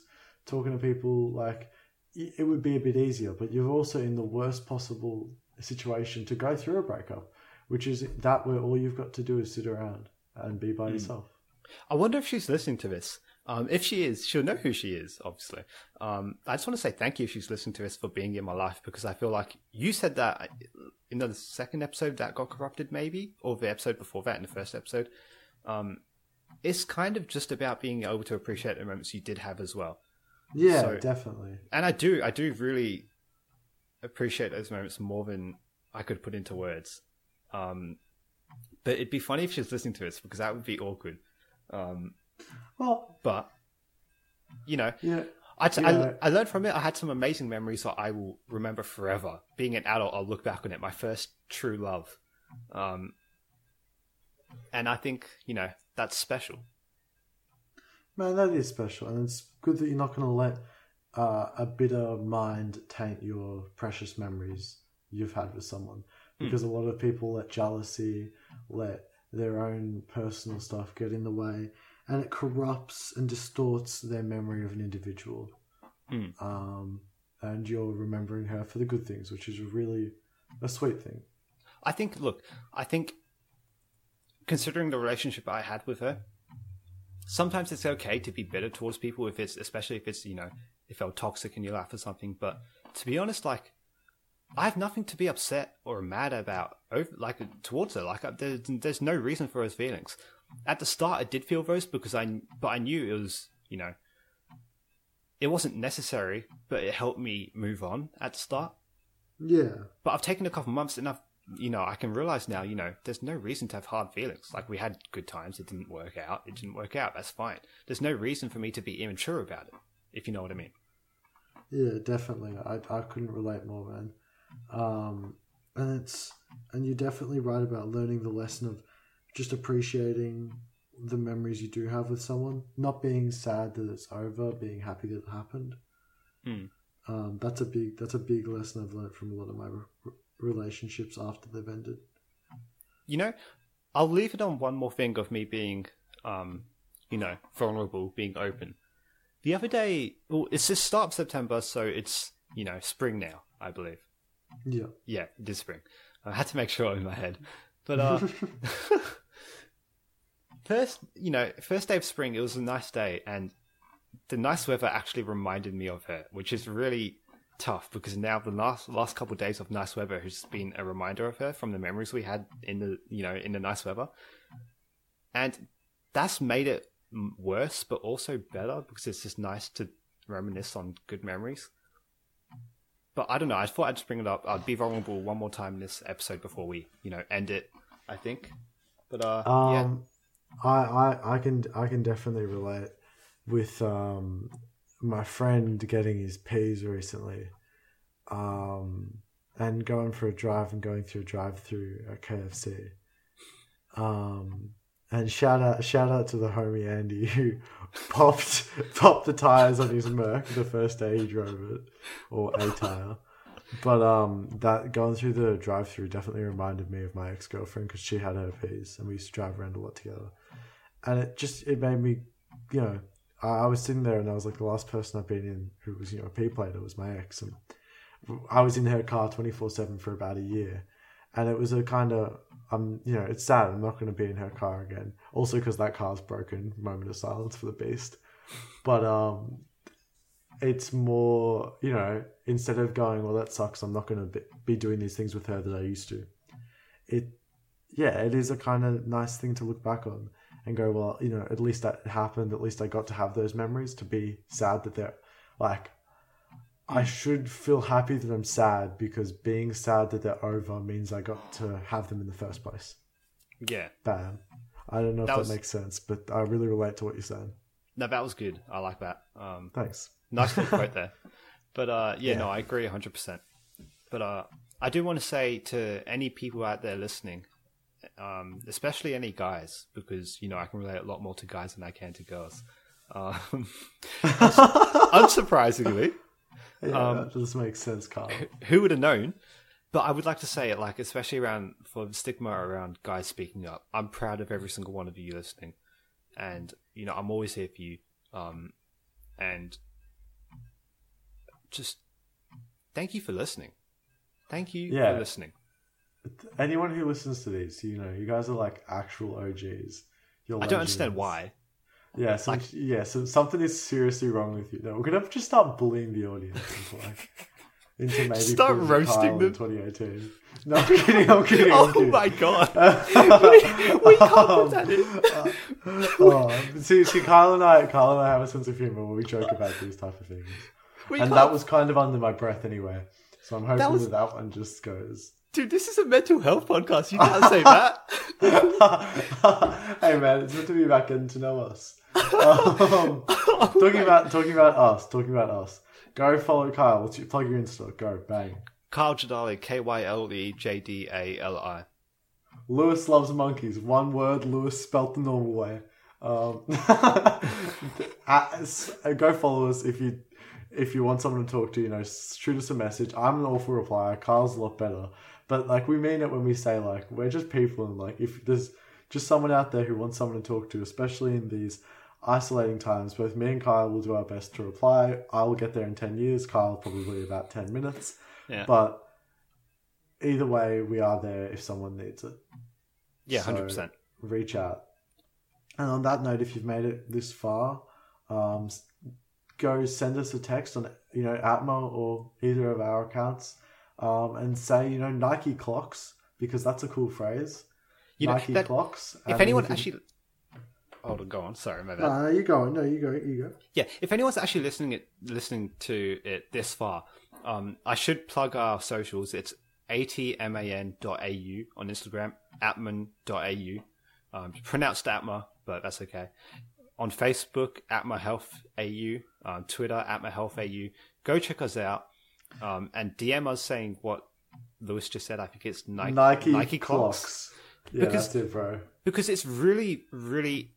[0.45, 1.71] talking to people like
[2.15, 5.29] it would be a bit easier but you're also in the worst possible
[5.63, 7.31] situation to go through a breakup
[7.67, 10.89] which is that where all you've got to do is sit around and be by
[10.89, 11.25] yourself
[11.89, 13.19] I wonder if she's listening to this.
[13.47, 15.63] Um, if she is, she'll know who she is, obviously.
[15.99, 18.35] Um, I just want to say thank you if she's listening to this for being
[18.35, 20.49] in my life because I feel like you said that
[21.09, 24.47] in the second episode that got corrupted, maybe, or the episode before that in the
[24.47, 25.09] first episode.
[25.65, 26.01] Um,
[26.63, 29.75] it's kind of just about being able to appreciate the moments you did have as
[29.75, 29.99] well.
[30.53, 33.07] yeah So- definitely And I do, I do really
[34.05, 35.55] appreciate those moments more than
[35.93, 37.01] I could put into words.
[37.53, 37.97] Um,
[38.83, 41.17] but it'd be funny if she's listening to this because that would be awkward.
[41.71, 42.13] Um,
[42.77, 43.49] well but
[44.67, 45.23] you know, yeah
[45.57, 46.13] I, t- Yeah.
[46.21, 46.75] I, I learned from it.
[46.75, 49.39] I had some amazing memories that I will remember forever.
[49.57, 50.79] Being an adult, I'll look back on it.
[50.81, 52.17] My first true love,
[52.73, 53.13] um,
[54.73, 56.59] and I think you know that's special.
[58.17, 60.57] man that is special and it's good that you're not going to let
[61.15, 64.77] uh, a bitter mind taint your precious memories
[65.11, 66.03] you've had with someone
[66.39, 68.31] because a lot of people let jealousy
[68.69, 71.71] let their own personal stuff get in the way
[72.07, 75.49] and it corrupts and distorts their memory of an individual
[76.11, 76.39] Mm.
[76.39, 77.01] um,
[77.41, 80.11] and you're remembering her for the good things which is really
[80.61, 81.21] a sweet thing
[81.85, 82.19] I think.
[82.19, 82.41] Look,
[82.73, 83.13] I think
[84.47, 86.17] considering the relationship I had with her,
[87.27, 90.49] sometimes it's okay to be bitter towards people if it's, especially if it's you know,
[90.87, 92.35] if they're toxic in your life or something.
[92.39, 92.61] But
[92.95, 93.71] to be honest, like.
[94.57, 98.03] I have nothing to be upset or mad about, over, like towards her.
[98.03, 100.15] Like there's, there's no reason for those feelings.
[100.65, 103.77] At the start, I did feel those because I, but I knew it was, you
[103.77, 103.95] know,
[105.41, 108.73] it wasn't necessary, but it helped me move on at the start.
[109.39, 109.71] yeah
[110.03, 111.19] But I've taken a couple months and I've,
[111.57, 114.51] you know, I can realize now, you know, there's no reason to have hard feelings.
[114.53, 117.59] Like we had good times, it didn't work out, it didn't work out, that's fine.
[117.87, 119.73] There's no reason for me to be immature about it,
[120.15, 120.71] if you know what I mean.
[121.71, 122.57] Yeah, definitely.
[122.65, 124.11] I I couldn't relate more, man.
[124.71, 125.35] Um,
[125.75, 126.33] and it's
[126.71, 128.81] and you're definitely right about learning the lesson of
[129.35, 130.53] just appreciating
[131.03, 135.09] the memories you do have with someone, not being sad that it's over, being happy
[135.09, 135.75] that it happened.
[136.43, 136.65] Hmm.
[137.07, 139.67] Um, that's a big that's a big lesson I've learned from a lot of my
[139.67, 141.97] re- relationships after they've ended.
[143.07, 143.33] You know,
[143.93, 145.85] I'll leave it on one more thing of me being,
[146.23, 146.63] um,
[147.11, 148.75] you know, vulnerable, being open.
[149.45, 153.43] The other day, well, it's the start of September, so it's, you know, spring now,
[153.61, 153.99] I believe.
[154.65, 155.81] Yeah, Yeah, it is spring.
[156.25, 157.37] I had to make sure in my head.
[157.85, 158.19] But uh
[160.65, 163.51] first, you know, first day of spring, it was a nice day and
[164.29, 167.19] the nice weather actually reminded me of her, which is really
[167.59, 170.83] tough because now the last last couple of days of nice weather has been a
[170.83, 173.85] reminder of her from the memories we had in the you know in the nice
[173.85, 174.07] weather,
[175.35, 175.67] and
[176.13, 176.87] that's made it
[177.37, 179.89] worse, but also better because it's just nice to
[180.27, 181.69] reminisce on good memories.
[183.15, 183.55] But I don't know.
[183.57, 184.43] I thought I'd just bring it up.
[184.47, 187.69] I'd be vulnerable one more time in this episode before we you know end it.
[188.07, 188.51] I think,
[189.09, 190.05] but uh, yeah, Um,
[190.63, 192.89] I, I I can I can definitely relate
[193.47, 194.49] with um
[195.01, 197.49] my friend getting his P's recently,
[198.31, 199.19] um,
[199.57, 202.91] and going for a drive and going through a drive through at KFC.
[203.95, 204.71] Um,
[205.11, 207.53] and shout out shout out to the homie Andy who
[208.09, 211.81] popped popped the tires on his Merc the first day he drove it,
[212.31, 213.17] or a tire.
[213.83, 218.19] But um, that going through the drive-through definitely reminded me of my ex-girlfriend because she
[218.19, 220.29] had her P's and we used to drive around a lot together,
[221.05, 222.17] and it just it made me,
[222.71, 222.99] you know,
[223.41, 225.71] I, I was sitting there and I was like the last person I've been in
[225.79, 227.53] who was you know a P plater was my ex, and
[228.49, 230.85] I was in her car twenty four seven for about a year,
[231.35, 232.39] and it was a kind of
[232.71, 235.13] um you know it's sad I'm not going to be in her car again.
[235.33, 236.73] Also because that car's broken.
[236.77, 238.17] Moment of silence for the beast,
[238.83, 239.59] but um
[240.61, 244.75] it's more, you know, instead of going, well, that sucks, I'm not going to be
[244.75, 246.25] doing these things with her that I used to.
[247.07, 247.27] It,
[247.91, 250.29] yeah, it is a kind of nice thing to look back on
[250.65, 252.53] and go, well, you know, at least that happened.
[252.53, 255.15] At least I got to have those memories to be sad that they're
[255.59, 255.91] like,
[256.87, 261.21] I should feel happy that I'm sad because being sad that they're over means I
[261.21, 262.95] got to have them in the first place.
[263.67, 263.87] yeah.
[264.03, 264.39] Bam.
[264.89, 267.15] I don't know if That that was- makes sense, but I really relate to what
[267.15, 267.51] you're saying.
[267.97, 268.59] No, that was good.
[268.71, 269.23] I like that.
[269.35, 270.09] Um, Thanks.
[270.31, 271.11] nice little quote there.
[271.73, 272.39] But uh, yeah, Yeah.
[272.39, 273.39] no, I agree 100%.
[274.11, 274.43] But uh,
[274.79, 277.45] I do want to say to any people out there listening,
[278.19, 281.73] um, especially any guys, because, you know, I can relate a lot more to guys
[281.73, 282.61] than I can to girls.
[283.11, 283.35] Um,
[284.23, 286.13] unsurprisingly,
[286.89, 288.29] Yeah, Um, that does make sense, Kyle.
[288.65, 289.33] who would have known?
[289.91, 293.27] But I would like to say it, like, especially around for the stigma around guys
[293.27, 293.85] speaking up.
[293.93, 295.73] I'm proud of every single one of you listening,
[296.35, 297.97] and you know, I'm always here for you.
[298.33, 298.73] Um,
[299.39, 299.77] and
[301.71, 301.97] just
[302.93, 303.71] thank you for listening.
[304.49, 305.13] Thank you Yeah.
[305.13, 305.53] for listening.
[306.57, 310.03] Anyone who listens to these, you know, you guys are like actual OGs.
[310.47, 311.53] You're I don't understand why.
[312.17, 314.79] Yeah, so, yeah, so something is seriously wrong with you.
[314.83, 316.57] No, we're gonna have to just start bullying the audience
[316.91, 317.29] into like
[317.99, 319.53] into maybe Start roasting in them.
[319.53, 320.31] 2018.
[320.67, 321.29] No, I'm kidding.
[321.29, 321.71] I'm kidding.
[321.71, 322.11] I'm Oh kidding.
[322.11, 322.75] my god,
[324.03, 326.05] we, we can't put that in.
[326.19, 326.49] Oh,
[326.79, 329.23] see, see, Kyle and I, Kyle and I have a sense of humor where we
[329.23, 330.45] joke about these type of things,
[331.09, 333.03] We and can't- that was kind of under my breath anyway.
[333.43, 335.33] So I'm hoping that, was- that one just goes.
[335.55, 335.69] Dude.
[335.69, 337.11] This is a mental health podcast.
[337.13, 338.09] You can't say that.
[340.01, 341.99] hey man, it's good to be back getting to know us.
[342.13, 345.79] Um, talking about talking about us, talking about us.
[346.13, 347.03] Go follow Kyle.
[347.03, 347.95] What's your, plug your Insta.
[347.97, 348.57] Go bang.
[348.91, 351.85] Kyle Jadali, K Y L E J D A L I.
[352.67, 353.79] Lewis loves monkeys.
[353.79, 354.43] One word.
[354.45, 355.81] Lewis spelt the normal way.
[356.21, 356.63] Um,
[358.27, 360.19] as- go follow us if you
[360.71, 361.81] if you want someone to talk to.
[361.81, 363.13] You know, shoot us a message.
[363.15, 364.19] I'm an awful replier.
[364.19, 365.07] Kyle's a lot better.
[365.47, 368.43] But like we mean it when we say like we're just people and like if
[368.45, 368.71] there's
[369.09, 371.81] just someone out there who wants someone to talk to, especially in these
[372.23, 375.19] isolating times, both me and Kyle will do our best to reply.
[375.31, 376.45] I will get there in ten years.
[376.47, 378.15] Kyle probably about ten minutes.
[378.49, 378.65] Yeah.
[378.65, 379.01] But
[380.21, 382.33] either way, we are there if someone needs it.
[383.27, 383.91] Yeah, So, hundred percent.
[384.21, 384.85] Reach out.
[385.77, 387.81] And on that note, if you've made it this far,
[388.29, 388.69] um,
[389.57, 393.57] go send us a text on you know Atma or either of our accounts,
[393.99, 397.63] um, and say you know Nike clocks because that's a cool phrase.
[398.17, 399.17] You know, Nike that- clocks.
[399.27, 399.99] If anyone actually,
[401.03, 401.55] hold on, go on.
[401.55, 402.01] Sorry, my bad.
[402.01, 402.65] no, no, you go.
[402.69, 403.11] No, you go.
[403.11, 403.51] You go.
[403.73, 407.03] Yeah, if anyone's actually listening it listening to it this far,
[407.43, 409.33] um, I should plug our socials.
[409.33, 409.53] It's
[409.89, 411.15] atman.au
[411.77, 413.83] on Instagram, atman.au.
[414.33, 416.29] Um, pronounced atma, but that's okay.
[416.97, 420.89] On Facebook, Atma Health AU, um, Twitter, Atma Health AU.
[421.23, 422.05] Go check us out
[422.61, 424.25] um, and DM us saying what
[424.81, 425.39] Lewis just said.
[425.39, 427.19] I think it's Nike, Nike, Nike clocks.
[427.19, 427.53] clocks.
[427.91, 428.79] Yeah, Because- that's it, bro.
[429.03, 430.71] because it's really, really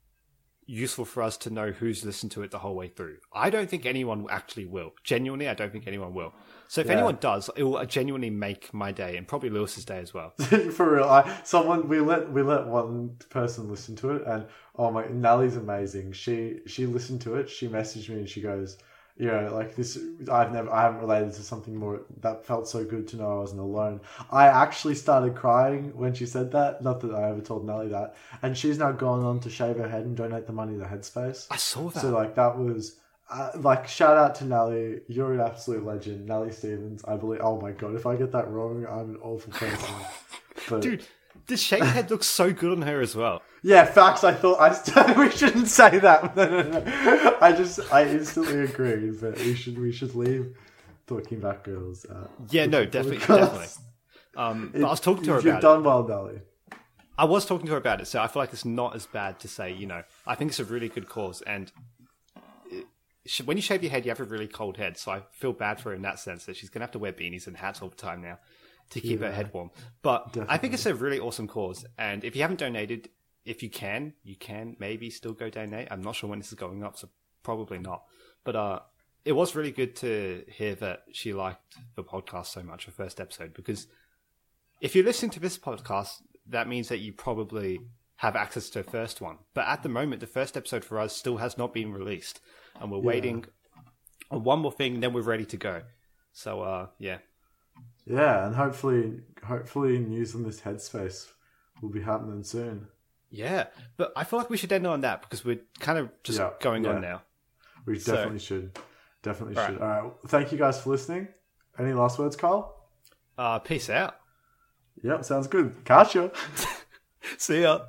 [0.70, 3.16] useful for us to know who's listened to it the whole way through.
[3.32, 4.92] I don't think anyone actually will.
[5.02, 6.34] Genuinely, I don't think anyone will.
[6.68, 6.94] So if Yeah.
[6.94, 10.34] anyone does, it will genuinely make my day and probably Lewis's day as well.
[10.72, 14.90] For real, I someone we let we let one person listen to it, and oh
[14.90, 16.12] my, Nellie's amazing.
[16.12, 17.48] She she listened to it.
[17.48, 18.76] She messaged me and she goes,
[19.18, 19.98] you know, like this.
[20.30, 23.40] I've never I haven't related to something more that felt so good to know I
[23.40, 24.00] wasn't alone.
[24.30, 26.82] I actually started crying when she said that.
[26.82, 29.88] Not that I ever told Nellie that, and she's now gone on to shave her
[29.88, 31.48] head and donate the money to Headspace.
[31.50, 32.00] I saw that.
[32.00, 35.00] So like that was uh, like shout out to Nelly.
[35.08, 37.02] You're an absolute legend, Nelly Stevens.
[37.04, 37.40] I believe.
[37.42, 39.94] Oh my god, if I get that wrong, I'm an awful person.
[40.68, 41.04] But Dude,
[41.46, 43.42] this shaved head looks so good on her as well.
[43.62, 44.24] Yeah, facts.
[44.24, 46.36] I thought I we shouldn't say that.
[46.36, 47.36] No, no, no.
[47.40, 50.56] I just I instantly agreed, but we should we should leave
[51.06, 52.04] talking about girls.
[52.04, 53.66] Uh, Yeah, no, definitely, definitely.
[54.36, 55.46] Um, but I was talking to her about.
[55.46, 55.62] You've it.
[55.62, 56.40] done well, Nelly.
[57.16, 59.40] I was talking to her about it, so I feel like it's not as bad
[59.40, 59.72] to say.
[59.72, 61.72] You know, I think it's a really good cause, and
[62.70, 62.86] it,
[63.44, 64.96] when you shave your head, you have a really cold head.
[64.96, 67.12] So I feel bad for her in that sense that she's gonna have to wear
[67.12, 68.38] beanies and hats all the time now
[68.90, 69.70] to keep her head warm.
[70.02, 73.08] But I think it's a really awesome cause, and if you haven't donated,
[73.48, 75.88] if you can, you can maybe still go donate.
[75.90, 77.08] I'm not sure when this is going up, so
[77.42, 78.02] probably not.
[78.44, 78.80] But uh,
[79.24, 83.20] it was really good to hear that she liked the podcast so much, her first
[83.20, 83.86] episode, because
[84.82, 86.20] if you're listening to this podcast,
[86.50, 87.80] that means that you probably
[88.16, 89.38] have access to the first one.
[89.54, 92.40] But at the moment, the first episode for us still has not been released,
[92.78, 93.46] and we're waiting
[94.30, 95.82] on one more thing, then we're ready to go.
[96.32, 97.18] So, uh, yeah,
[98.04, 101.28] Yeah, and hopefully, hopefully, news on this headspace
[101.80, 102.88] will be happening soon.
[103.30, 103.66] Yeah.
[103.96, 106.50] But I feel like we should end on that because we're kind of just Yeah,
[106.60, 106.90] going yeah.
[106.90, 107.22] on now.
[107.86, 108.78] We So- definitely should.
[109.22, 109.80] Definitely All should.
[109.80, 110.12] All right.
[110.28, 111.28] Thank you guys for listening.
[111.78, 112.74] Any last words, Carl?
[113.36, 114.16] Uh, peace out.
[115.02, 115.74] Yep, sounds good.
[115.84, 116.30] Catch you.
[117.38, 117.80] See ya.